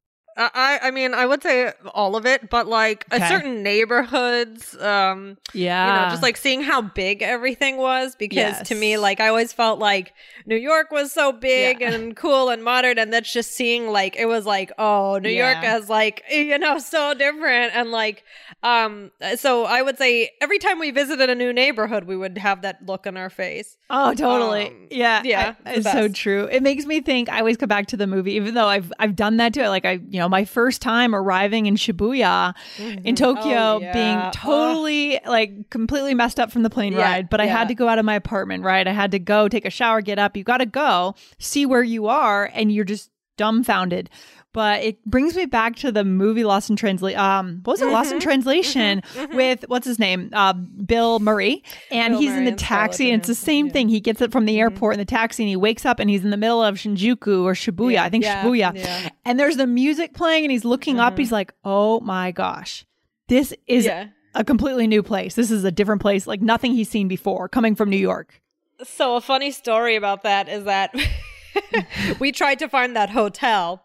I, 0.53 0.79
I 0.83 0.91
mean, 0.91 1.13
I 1.13 1.25
would 1.25 1.43
say 1.43 1.73
all 1.93 2.15
of 2.15 2.25
it, 2.25 2.49
but 2.49 2.67
like 2.67 3.05
Okay. 3.13 3.23
a 3.23 3.27
certain 3.27 3.63
neighborhoods, 3.63 4.75
um, 4.81 5.37
Yeah. 5.53 5.87
you 5.87 5.93
know, 6.05 6.09
just 6.09 6.23
like 6.23 6.37
seeing 6.37 6.61
how 6.61 6.81
big 6.81 7.21
everything 7.21 7.77
was. 7.77 8.15
Because 8.15 8.61
to 8.67 8.75
me, 8.75 8.97
like 8.97 9.19
I 9.19 9.27
always 9.27 9.53
felt 9.53 9.79
like 9.79 10.13
New 10.45 10.55
York 10.55 10.91
was 10.91 11.11
so 11.11 11.31
big 11.31 11.81
Yeah. 11.81 11.91
and 11.93 12.15
cool 12.15 12.49
and 12.49 12.63
modern, 12.63 12.97
and 12.97 13.11
that's 13.13 13.31
just 13.31 13.51
seeing 13.51 13.89
like 13.89 14.15
it 14.15 14.25
was 14.25 14.45
like, 14.45 14.71
oh, 14.77 15.19
New 15.19 15.29
York 15.29 15.57
Yeah. 15.61 15.77
is 15.77 15.89
like 15.89 16.23
you 16.31 16.57
know 16.57 16.77
so 16.79 17.13
different, 17.13 17.75
and 17.75 17.91
like, 17.91 18.23
um, 18.63 19.11
so 19.35 19.65
I 19.65 19.81
would 19.81 19.97
say 19.97 20.31
every 20.41 20.59
time 20.59 20.79
we 20.79 20.91
visited 20.91 21.29
a 21.29 21.35
new 21.35 21.53
neighborhood, 21.53 22.05
we 22.05 22.15
would 22.15 22.37
have 22.37 22.61
that 22.63 22.85
look 22.85 23.05
on 23.07 23.17
our 23.17 23.29
face. 23.29 23.77
Oh, 23.89 24.13
totally. 24.13 24.67
Um, 24.67 24.87
yeah, 24.89 25.21
yeah, 25.25 25.55
I- 25.65 25.69
it's 25.75 25.85
it's 25.85 25.91
so 25.91 26.07
true. 26.07 26.45
It 26.51 26.63
makes 26.63 26.85
me 26.85 27.01
think. 27.01 27.29
I 27.29 27.39
always 27.39 27.57
go 27.57 27.67
back 27.67 27.87
to 27.87 27.97
the 27.97 28.07
movie, 28.07 28.33
even 28.33 28.53
though 28.53 28.67
I've 28.67 28.91
I've 28.99 29.15
done 29.15 29.37
that 29.37 29.53
too. 29.53 29.63
Like 29.67 29.85
I, 29.85 29.93
you 30.09 30.19
know, 30.19 30.29
my 30.31 30.45
first 30.45 30.81
time 30.81 31.13
arriving 31.13 31.67
in 31.67 31.75
Shibuya, 31.75 32.55
mm-hmm. 32.77 33.05
in 33.05 33.15
Tokyo, 33.15 33.77
Oh, 33.77 33.79
yeah. 33.79 33.93
being 33.93 34.17
Ugh. 34.17 34.33
totally 34.33 35.19
like 35.27 35.69
completely 35.69 36.15
messed 36.15 36.39
up 36.39 36.51
from 36.51 36.63
the 36.63 36.69
plane 36.71 36.93
Yeah, 36.93 37.01
ride. 37.03 37.29
But 37.29 37.39
I 37.41 37.45
had 37.45 37.67
to 37.67 37.75
go 37.75 37.87
out 37.87 37.99
of 37.99 38.05
my 38.05 38.15
apartment. 38.15 38.63
Right, 38.63 38.87
I 38.87 38.93
had 38.93 39.11
to 39.11 39.19
go 39.19 39.47
take 39.47 39.65
a 39.65 39.69
shower, 39.69 40.01
get 40.01 40.17
up. 40.17 40.35
You 40.35 40.43
got 40.43 40.57
to 40.57 40.65
go 40.65 41.13
see 41.37 41.67
where 41.67 41.83
you 41.83 42.07
are, 42.07 42.49
and 42.53 42.71
you're 42.71 42.85
just 42.85 43.11
dumbfounded. 43.41 44.09
But 44.53 44.83
it 44.83 45.03
brings 45.05 45.35
me 45.35 45.45
back 45.45 45.77
to 45.77 45.93
the 45.93 46.03
movie 46.03 46.43
Lost 46.43 46.69
in 46.69 46.75
Translation. 46.75 47.17
Um, 47.17 47.61
what 47.63 47.75
was 47.75 47.81
it? 47.81 47.85
Lost 47.85 48.09
Mm-hmm. 48.09 48.15
in 48.15 48.21
Translation 48.21 49.01
with 49.33 49.63
what's 49.69 49.87
his 49.87 49.97
name? 49.97 50.29
Uh, 50.33 50.51
Bill 50.51 51.19
Murray, 51.19 51.63
and 51.89 52.11
Bill 52.13 52.19
he's 52.19 52.31
in 52.33 52.43
the 52.43 52.51
and 52.51 52.59
taxi, 52.59 53.09
and 53.09 53.21
it's 53.21 53.29
the 53.29 53.35
same 53.35 53.67
yeah. 53.67 53.71
thing. 53.71 53.87
He 53.87 54.01
gets 54.01 54.19
it 54.21 54.31
from 54.31 54.43
the 54.45 54.59
airport 54.59 54.95
in 54.95 54.99
the 54.99 55.05
taxi, 55.05 55.43
and 55.43 55.49
he 55.49 55.55
wakes 55.55 55.85
up, 55.85 55.99
and 55.99 56.09
he's 56.09 56.25
in 56.25 56.31
the 56.31 56.37
middle 56.37 56.61
of 56.61 56.75
Shinjuku 56.75 57.43
or 57.43 57.53
Shibuya. 57.53 57.93
Yeah, 57.93 58.03
I 58.03 58.09
think 58.09 58.25
yeah, 58.25 58.43
Shibuya. 58.43 58.75
Mm-hmm. 58.75 59.07
and 59.23 59.39
there's 59.39 59.55
the 59.55 59.67
music 59.67 60.13
playing, 60.13 60.43
and 60.43 60.51
he's 60.51 60.65
looking 60.65 60.99
up. 60.99 61.17
He's 61.17 61.31
like, 61.31 61.53
"Oh 61.63 62.01
my 62.01 62.31
gosh, 62.31 62.85
this 63.29 63.53
is 63.67 63.87
a 64.35 64.43
completely 64.43 64.85
new 64.85 65.01
place. 65.01 65.33
This 65.35 65.49
is 65.49 65.63
a 65.63 65.71
different 65.71 66.01
place, 66.01 66.27
like 66.27 66.41
nothing 66.41 66.73
he's 66.73 66.89
seen 66.89 67.07
before, 67.07 67.47
coming 67.47 67.73
from 67.73 67.89
New 67.89 67.95
York." 67.95 68.41
So 68.83 69.15
a 69.15 69.21
funny 69.21 69.51
story 69.51 69.95
about 69.95 70.23
that 70.23 70.49
is 70.49 70.65
that 70.65 70.93
we 72.19 72.31
tried 72.31 72.59
to 72.59 72.69
find 72.69 72.95
that 72.95 73.09
hotel 73.09 73.83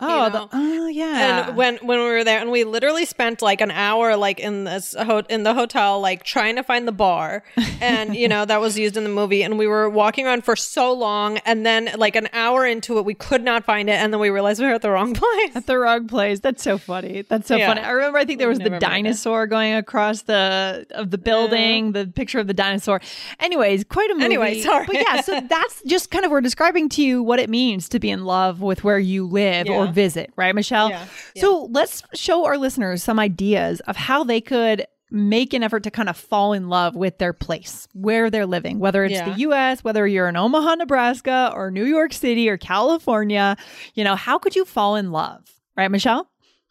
Oh, 0.00 0.06
know? 0.06 0.30
the, 0.30 0.48
oh 0.52 0.86
yeah. 0.88 1.46
and 1.48 1.56
when 1.56 1.76
when 1.78 1.98
we 1.98 2.04
were 2.04 2.24
there 2.24 2.40
and 2.40 2.50
we 2.50 2.64
literally 2.64 3.04
spent 3.06 3.40
like 3.42 3.60
an 3.60 3.70
hour 3.70 4.16
like 4.16 4.38
in 4.40 4.64
this 4.64 4.94
ho- 4.98 5.22
in 5.28 5.42
the 5.42 5.54
hotel 5.54 6.00
like 6.00 6.22
trying 6.22 6.56
to 6.56 6.62
find 6.62 6.86
the 6.86 6.92
bar 6.92 7.42
and 7.80 8.14
you 8.14 8.28
know 8.28 8.44
that 8.44 8.60
was 8.60 8.78
used 8.78 8.96
in 8.96 9.04
the 9.04 9.10
movie 9.10 9.42
and 9.42 9.58
we 9.58 9.66
were 9.66 9.88
walking 9.88 10.26
around 10.26 10.44
for 10.44 10.54
so 10.56 10.92
long 10.92 11.38
and 11.38 11.64
then 11.64 11.90
like 11.96 12.14
an 12.16 12.28
hour 12.32 12.66
into 12.66 12.98
it 12.98 13.04
we 13.04 13.14
could 13.14 13.42
not 13.42 13.64
find 13.64 13.88
it 13.88 13.94
and 13.94 14.12
then 14.12 14.20
we 14.20 14.28
realized 14.30 14.60
we 14.60 14.66
were 14.66 14.74
at 14.74 14.82
the 14.82 14.90
wrong 14.90 15.14
place 15.22 15.56
At 15.56 15.66
the 15.66 15.78
wrong 15.78 16.06
place. 16.08 16.40
That's 16.40 16.62
so 16.62 16.76
funny. 16.78 17.22
That's 17.22 17.48
so 17.48 17.56
Yeah. 17.56 17.68
funny. 17.68 17.80
I 17.80 17.90
remember. 17.92 18.18
I 18.18 18.24
think 18.24 18.38
there 18.38 18.48
was 18.48 18.58
the 18.58 18.70
dinosaur 18.78 19.46
going 19.46 19.74
across 19.74 20.22
the 20.22 20.86
of 20.90 21.10
the 21.10 21.18
building. 21.18 21.92
The 21.92 22.06
picture 22.06 22.38
of 22.38 22.46
the 22.46 22.54
dinosaur. 22.54 23.00
Anyways, 23.40 23.84
quite 23.84 24.10
a 24.10 24.14
movie. 24.14 24.24
Anyway, 24.24 24.60
sorry. 24.60 24.86
But 24.86 24.96
yeah, 24.96 25.20
so 25.20 25.40
that's 25.48 25.82
just 25.86 26.10
kind 26.10 26.24
of 26.24 26.30
we're 26.30 26.40
describing 26.40 26.88
to 26.90 27.02
you 27.02 27.22
what 27.22 27.38
it 27.38 27.48
means 27.48 27.88
to 27.90 27.98
be 27.98 28.10
in 28.10 28.24
love 28.24 28.60
with 28.60 28.84
where 28.84 28.98
you 28.98 29.26
live 29.26 29.45
or 29.68 29.86
Yeah. 29.86 29.90
visit, 29.92 30.32
right, 30.36 30.54
Michelle? 30.54 30.90
Yeah. 30.90 31.04
So 31.36 31.68
let's 31.70 32.02
show 32.14 32.44
our 32.44 32.58
listeners 32.58 33.02
some 33.02 33.18
ideas 33.18 33.80
of 33.80 33.96
how 33.96 34.24
they 34.24 34.40
could 34.40 34.86
make 35.10 35.52
an 35.54 35.62
effort 35.62 35.84
to 35.84 35.90
kind 35.90 36.08
of 36.08 36.16
fall 36.16 36.52
in 36.52 36.68
love 36.68 36.96
with 36.96 37.18
their 37.18 37.32
place 37.32 37.86
where 37.94 38.28
they're 38.28 38.44
living 38.44 38.80
whether 38.80 39.04
it's 39.04 39.14
Yeah. 39.14 39.30
the 39.32 39.38
US 39.42 39.84
whether 39.84 40.04
you're 40.04 40.28
in 40.28 40.34
Omaha 40.36 40.74
Nebraska 40.74 41.52
or 41.54 41.70
New 41.70 41.84
York 41.84 42.12
City 42.12 42.48
or 42.50 42.56
California 42.56 43.56
you 43.94 44.02
know 44.02 44.16
how 44.16 44.36
could 44.36 44.56
you 44.56 44.64
fall 44.64 44.96
in 44.96 45.12
love 45.12 45.42
right 45.76 45.90
Michelle 45.92 46.28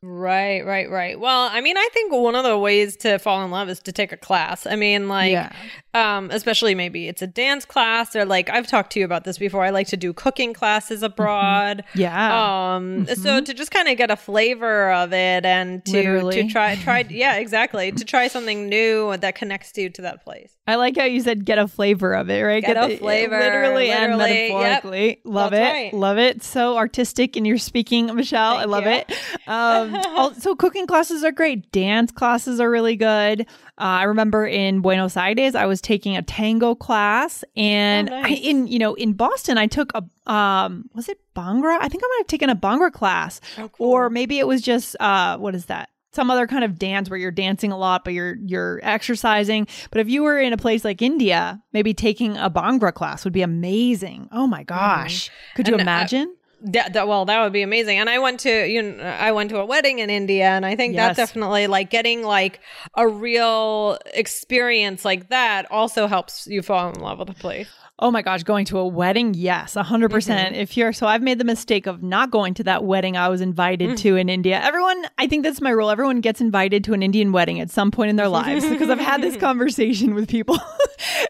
right 0.08 0.64
right 0.66 0.90
right. 0.90 1.20
Well 1.20 1.50
i 1.52 1.62
mean 1.62 1.78
i 1.78 1.90
think 1.94 2.12
one 2.12 2.36
of 2.36 2.44
the 2.44 2.58
ways 2.58 2.96
to 2.98 3.18
fall 3.18 3.44
in 3.44 3.50
love 3.52 3.70
is 3.70 3.80
to 3.82 3.92
take 3.92 4.12
a 4.12 4.18
class. 4.18 4.68
I 4.68 4.76
mean 4.76 5.08
like 5.08 5.32
Yeah. 5.32 5.52
um 5.94 6.30
especially 6.32 6.76
maybe 6.76 7.08
it's 7.08 7.22
a 7.22 7.28
dance 7.28 7.66
class 7.66 8.16
or 8.16 8.24
like 8.26 8.50
i've 8.50 8.68
talked 8.68 8.92
to 8.94 9.00
you 9.00 9.06
about 9.06 9.24
this 9.24 9.38
before. 9.38 9.64
I 9.64 9.72
like 9.72 9.88
to 9.88 9.98
do 9.98 10.14
cooking 10.14 10.54
classes 10.54 11.02
abroad. 11.04 11.84
Yeah. 11.96 12.76
um 12.76 13.08
so 13.08 13.42
to 13.42 13.54
just 13.54 13.72
kind 13.72 13.88
of 13.88 13.98
get 13.98 14.12
a 14.12 14.16
flavor 14.16 14.92
of 14.92 15.12
it 15.14 15.46
and 15.46 15.84
to 15.86 15.92
Literally. 15.94 16.44
to 16.44 16.50
try 16.50 16.76
try 16.76 17.00
yeah 17.10 17.36
exactly. 17.38 17.92
To 17.92 18.06
try 18.06 18.28
something 18.28 18.70
new 18.70 19.18
that 19.18 19.36
connects 19.36 19.76
you 19.78 19.90
to 19.92 20.02
that 20.04 20.24
place 20.24 20.55
I 20.68 20.76
like 20.78 20.98
how 20.98 21.04
you 21.04 21.22
said 21.22 21.46
get 21.46 21.60
a 21.60 21.68
flavor 21.68 22.14
of 22.16 22.28
it, 22.30 22.42
right? 22.42 22.64
Get 22.64 22.76
a 22.76 22.88
the- 22.88 22.98
flavor, 22.98 23.38
literally, 23.38 23.92
and 23.92 24.18
literally, 24.18 24.48
yep. 24.48 24.60
metaphorically. 24.84 25.22
Love 25.24 25.52
That's 25.52 25.70
it, 25.70 25.74
right. 25.74 25.94
love 25.94 26.18
it. 26.18 26.42
So 26.44 26.76
artistic 26.78 27.38
in 27.38 27.46
your 27.46 27.60
speaking, 27.60 28.08
Michelle. 28.16 28.58
I 28.58 28.64
love 28.66 28.86
you. 28.86 28.90
it. 28.90 29.12
Um, 29.48 29.94
also, 30.18 30.56
cooking 30.56 30.88
classes 30.88 31.24
are 31.24 31.32
great. 31.32 31.72
Dance 31.72 32.12
classes 32.12 32.60
are 32.60 32.70
really 32.72 32.96
good. 32.96 33.42
Uh, 33.42 33.46
I 33.78 34.04
remember 34.06 34.48
in 34.48 34.82
Buenos 34.82 35.16
Aires, 35.18 35.54
I 35.54 35.66
was 35.68 35.82
taking 35.82 36.16
a 36.18 36.22
tango 36.24 36.74
class, 36.74 37.44
and 37.56 38.10
Oh, 38.10 38.16
I, 38.24 38.30
in 38.30 38.66
you 38.68 38.80
know 38.80 38.96
in 38.96 39.14
Boston, 39.14 39.58
I 39.60 39.68
took 39.68 39.92
a 39.94 40.04
um, 40.32 40.90
was 40.96 41.10
it 41.10 41.20
Bhangra? 41.36 41.78
I 41.80 41.88
think 41.90 42.02
I 42.04 42.08
might 42.08 42.20
have 42.22 42.28
taken 42.28 42.50
a 42.50 42.56
Bhangra 42.56 42.92
class, 42.92 43.40
Oh, 43.60 43.70
cool. 43.70 43.88
or 43.88 44.10
maybe 44.10 44.40
it 44.40 44.48
was 44.48 44.62
just 44.64 44.96
uh, 45.00 45.38
what 45.38 45.54
is 45.54 45.66
that? 45.68 45.90
Some 46.16 46.32
other 46.32 46.48
kind 46.48 46.64
of 46.64 46.80
dance 46.80 47.10
where 47.10 47.20
you're 47.20 47.30
dancing 47.32 47.72
a 47.72 47.78
lot, 47.78 48.04
but 48.06 48.14
you're 48.14 48.36
you're 48.46 48.80
exercising. 48.84 49.68
But 49.92 50.00
if 50.00 50.08
you 50.10 50.24
were 50.24 50.40
in 50.40 50.54
a 50.54 50.58
place 50.58 50.86
like 50.86 51.02
India, 51.02 51.62
maybe 51.74 51.94
taking 51.94 52.38
a 52.38 52.50
Bhangra 52.50 52.94
class 52.94 53.24
would 53.26 53.34
be 53.34 53.42
amazing. 53.42 54.30
Oh 54.32 54.48
my 54.48 54.64
gosh, 54.64 55.30
could 55.56 55.68
you 55.68 55.74
And, 55.74 55.82
uh, 55.82 55.84
imagine? 55.84 56.36
That, 56.68 56.94
that- 56.94 57.08
well, 57.08 57.26
that 57.26 57.44
would 57.44 57.54
be 57.54 57.62
amazing. 57.62 58.00
And 58.00 58.10
I 58.10 58.18
went 58.20 58.40
to 58.40 58.66
you 58.66 58.82
know 58.82 59.04
I 59.04 59.32
went 59.34 59.50
to 59.52 59.60
a 59.60 59.66
wedding 59.66 60.00
in 60.00 60.10
India, 60.10 60.46
and 60.48 60.66
I 60.66 60.76
think 60.76 60.96
Yes. 60.96 61.16
that 61.16 61.22
definitely 61.28 61.68
like 61.68 61.90
getting 61.90 62.24
like 62.24 62.60
a 62.96 63.08
real 63.08 64.00
experience 64.14 65.04
like 65.06 65.30
that 65.30 65.70
also 65.72 66.08
helps 66.08 66.48
you 66.48 66.62
fall 66.62 66.90
in 66.94 67.00
love 67.02 67.20
with 67.20 67.28
the 67.28 67.34
place. 67.36 67.68
Oh 67.98 68.12
my 68.12 68.22
gosh, 68.22 68.44
going 68.44 68.66
to 68.66 68.78
a 68.78 68.86
wedding? 68.86 69.34
Yes, 69.34 69.76
100%. 69.76 69.84
Mm-hmm. 69.84 70.08
percent 70.08 70.56
If 70.56 70.76
you're 70.76 70.92
so 70.92 71.08
I've 71.08 71.22
made 71.22 71.40
the 71.40 71.46
mistake 71.46 71.88
of 71.88 72.04
not 72.04 72.30
going 72.30 72.54
to 72.56 72.64
that 72.66 72.84
wedding 72.84 73.16
I 73.16 73.30
was 73.30 73.40
invited 73.40 73.92
mm. 73.92 73.98
to 74.00 74.18
in 74.18 74.28
India. 74.28 74.60
Everyone, 74.62 75.06
I 75.18 75.28
think 75.28 75.44
that's 75.44 75.62
my 75.62 75.70
rule. 75.70 75.90
Everyone 75.90 76.20
gets 76.20 76.42
invited 76.42 76.84
to 76.86 76.94
an 76.94 77.02
Indian 77.02 77.32
wedding 77.32 77.62
at 77.62 77.70
some 77.70 77.92
point 77.92 78.10
in 78.10 78.18
their 78.18 78.28
lives 78.28 78.66
because 78.66 78.90
I've 78.90 79.00
had 79.00 79.22
this 79.22 79.38
conversation 79.40 80.14
with 80.14 80.28
people. 80.28 80.58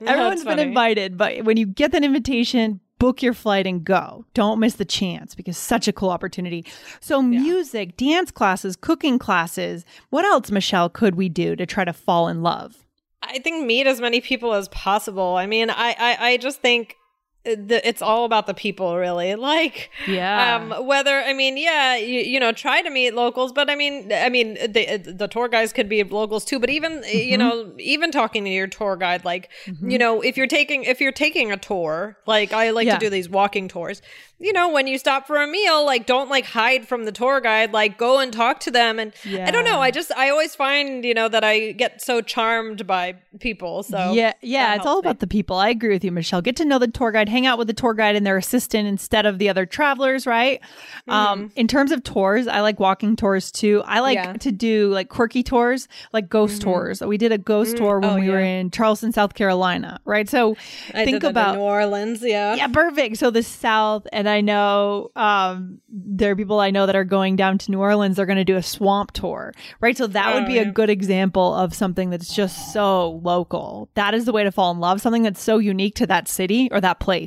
Everyone's 0.01 0.43
been 0.43 0.59
invited, 0.59 1.17
but 1.17 1.43
when 1.45 1.57
you 1.57 1.67
get 1.67 1.91
that 1.91 2.03
invitation, 2.03 2.79
book 2.97 3.21
your 3.21 3.33
flight 3.33 3.67
and 3.67 3.83
go. 3.83 4.25
Don't 4.33 4.59
miss 4.59 4.75
the 4.75 4.85
chance 4.85 5.35
because 5.35 5.57
such 5.57 5.87
a 5.87 5.93
cool 5.93 6.09
opportunity. 6.09 6.65
So 6.99 7.21
music, 7.21 7.95
dance 7.97 8.31
classes, 8.31 8.75
cooking 8.75 9.19
classes. 9.19 9.85
What 10.09 10.25
else, 10.25 10.49
Michelle, 10.49 10.89
could 10.89 11.13
we 11.13 11.29
do 11.29 11.55
to 11.55 11.65
try 11.67 11.85
to 11.85 11.93
fall 11.93 12.27
in 12.27 12.41
love? 12.41 12.84
I 13.21 13.39
think 13.39 13.65
meet 13.65 13.87
as 13.87 13.99
many 14.01 14.21
people 14.21 14.53
as 14.53 14.67
possible. 14.69 15.35
I 15.35 15.45
mean, 15.45 15.69
I 15.69 15.95
I, 15.97 16.29
I 16.29 16.37
just 16.37 16.61
think 16.61 16.97
the, 17.45 17.81
it's 17.87 18.01
all 18.01 18.25
about 18.25 18.47
the 18.47 18.53
people, 18.53 18.97
really. 18.97 19.35
Like, 19.45 19.91
Yeah. 20.07 20.55
um, 20.55 20.85
whether 20.87 21.15
I 21.21 21.33
mean, 21.33 21.55
yeah, 21.57 21.95
you, 21.95 22.19
you 22.21 22.39
know, 22.39 22.51
try 22.51 22.81
to 22.81 22.89
meet 22.89 23.13
locals, 23.13 23.51
but 23.53 23.69
I 23.69 23.75
mean, 23.75 24.11
I 24.11 24.29
mean, 24.29 24.55
the 24.55 24.97
the 24.97 25.27
tour 25.27 25.47
guides 25.47 25.71
could 25.71 25.87
be 25.87 26.03
locals 26.03 26.43
too. 26.45 26.59
But 26.59 26.69
even 26.71 27.03
you 27.11 27.37
know, 27.37 27.71
even 27.79 28.11
talking 28.11 28.43
to 28.43 28.49
your 28.49 28.67
tour 28.67 28.95
guide, 28.97 29.23
like, 29.23 29.49
you 29.81 29.97
know, 29.97 30.21
if 30.21 30.35
you're 30.37 30.47
taking 30.47 30.83
if 30.83 30.99
you're 30.99 31.11
taking 31.11 31.51
a 31.51 31.57
tour, 31.57 32.17
like 32.25 32.53
I 32.53 32.71
like 32.71 32.87
Yeah. 32.87 32.95
to 32.97 33.05
do 33.05 33.09
these 33.09 33.29
walking 33.29 33.67
tours. 33.67 34.01
You 34.37 34.51
know, 34.51 34.67
when 34.69 34.85
you 34.87 34.97
stop 34.97 35.27
for 35.27 35.41
a 35.41 35.47
meal, 35.47 35.85
like 35.85 36.05
don't 36.05 36.29
like 36.29 36.45
hide 36.45 36.87
from 36.87 37.05
the 37.05 37.11
tour 37.13 37.39
guide, 37.39 37.71
like 37.71 37.97
go 37.97 38.19
and 38.19 38.33
talk 38.33 38.59
to 38.61 38.71
them. 38.71 38.99
And 38.99 39.13
I 39.25 39.49
don't 39.51 39.63
know, 39.63 39.79
I 39.79 39.91
just 39.91 40.11
I 40.15 40.29
always 40.29 40.55
find 40.55 41.05
you 41.05 41.13
know 41.13 41.29
that 41.29 41.43
I 41.43 41.71
get 41.71 42.01
so 42.01 42.19
charmed 42.21 42.85
by 42.85 43.15
people. 43.39 43.83
So 43.83 44.11
yeah, 44.13 44.33
yeah, 44.41 44.75
it's 44.75 44.85
all 44.85 44.97
me. 45.01 45.07
about 45.07 45.19
the 45.19 45.27
people. 45.27 45.55
I 45.55 45.69
agree 45.69 45.89
with 45.93 46.03
you, 46.03 46.11
Michelle. 46.11 46.41
Get 46.41 46.55
to 46.57 46.65
know 46.65 46.79
the 46.79 46.87
tour 46.89 47.11
guide. 47.11 47.29
Hang 47.35 47.45
out 47.45 47.57
with 47.57 47.67
the 47.67 47.73
tour 47.73 47.93
guide 47.93 48.15
and 48.15 48.25
their 48.25 48.37
assistant 48.37 48.87
instead 48.87 49.25
of 49.25 49.39
the 49.39 49.49
other 49.49 49.65
travelers, 49.65 50.25
right? 50.25 50.61
Um, 51.09 51.51
in 51.57 51.67
terms 51.67 51.91
of 51.91 52.01
tours, 52.03 52.47
I 52.47 52.61
like 52.61 52.79
walking 52.79 53.15
tours 53.17 53.51
too. 53.51 53.83
I 53.85 53.99
like 53.99 54.15
Yeah. 54.15 54.33
to 54.33 54.51
do 54.53 54.89
like 54.93 55.09
quirky 55.09 55.43
tours, 55.43 55.87
like 56.13 56.29
ghost 56.29 56.61
tours. 56.61 57.01
We 57.01 57.17
did 57.17 57.31
a 57.33 57.37
ghost 57.37 57.75
tour 57.77 57.99
when 57.99 58.11
Oh, 58.11 58.15
we 58.15 58.29
were 58.29 58.39
in 58.39 58.71
Charleston, 58.71 59.11
South 59.11 59.33
Carolina, 59.33 59.99
right? 60.05 60.29
So 60.29 60.55
I 60.93 61.03
think 61.03 61.23
about 61.23 61.55
New 61.55 61.61
Orleans. 61.61 62.21
Yeah. 62.23 62.55
yeah, 62.55 62.67
perfect. 62.67 63.17
So 63.17 63.29
the 63.31 63.43
South, 63.43 64.07
and 64.13 64.29
I 64.29 64.39
know 64.41 65.11
um, 65.15 65.81
there 65.89 66.31
are 66.31 66.35
people 66.35 66.59
I 66.61 66.71
know 66.71 66.85
that 66.85 66.95
are 66.95 67.03
going 67.03 67.35
down 67.35 67.57
to 67.59 67.71
New 67.71 67.79
Orleans. 67.79 68.15
They're 68.15 68.25
going 68.25 68.37
to 68.37 68.45
do 68.45 68.55
a 68.55 68.63
swamp 68.63 69.11
tour, 69.11 69.53
right? 69.81 69.97
So 69.97 70.07
that 70.07 70.33
would 70.33 70.43
Oh, 70.43 70.47
be 70.47 70.57
a 70.59 70.71
good 70.71 70.89
example 70.89 71.53
of 71.55 71.73
something 71.73 72.09
that's 72.11 72.33
just 72.33 72.71
so 72.73 73.19
local. 73.23 73.89
That 73.95 74.13
is 74.13 74.25
the 74.25 74.31
way 74.31 74.43
to 74.45 74.51
fall 74.51 74.71
in 74.71 74.79
love. 74.79 75.01
Something 75.01 75.23
that's 75.23 75.41
so 75.41 75.57
unique 75.57 75.95
to 75.95 76.07
that 76.07 76.27
city 76.27 76.69
or 76.71 76.79
that 76.81 76.99
place. 76.99 77.24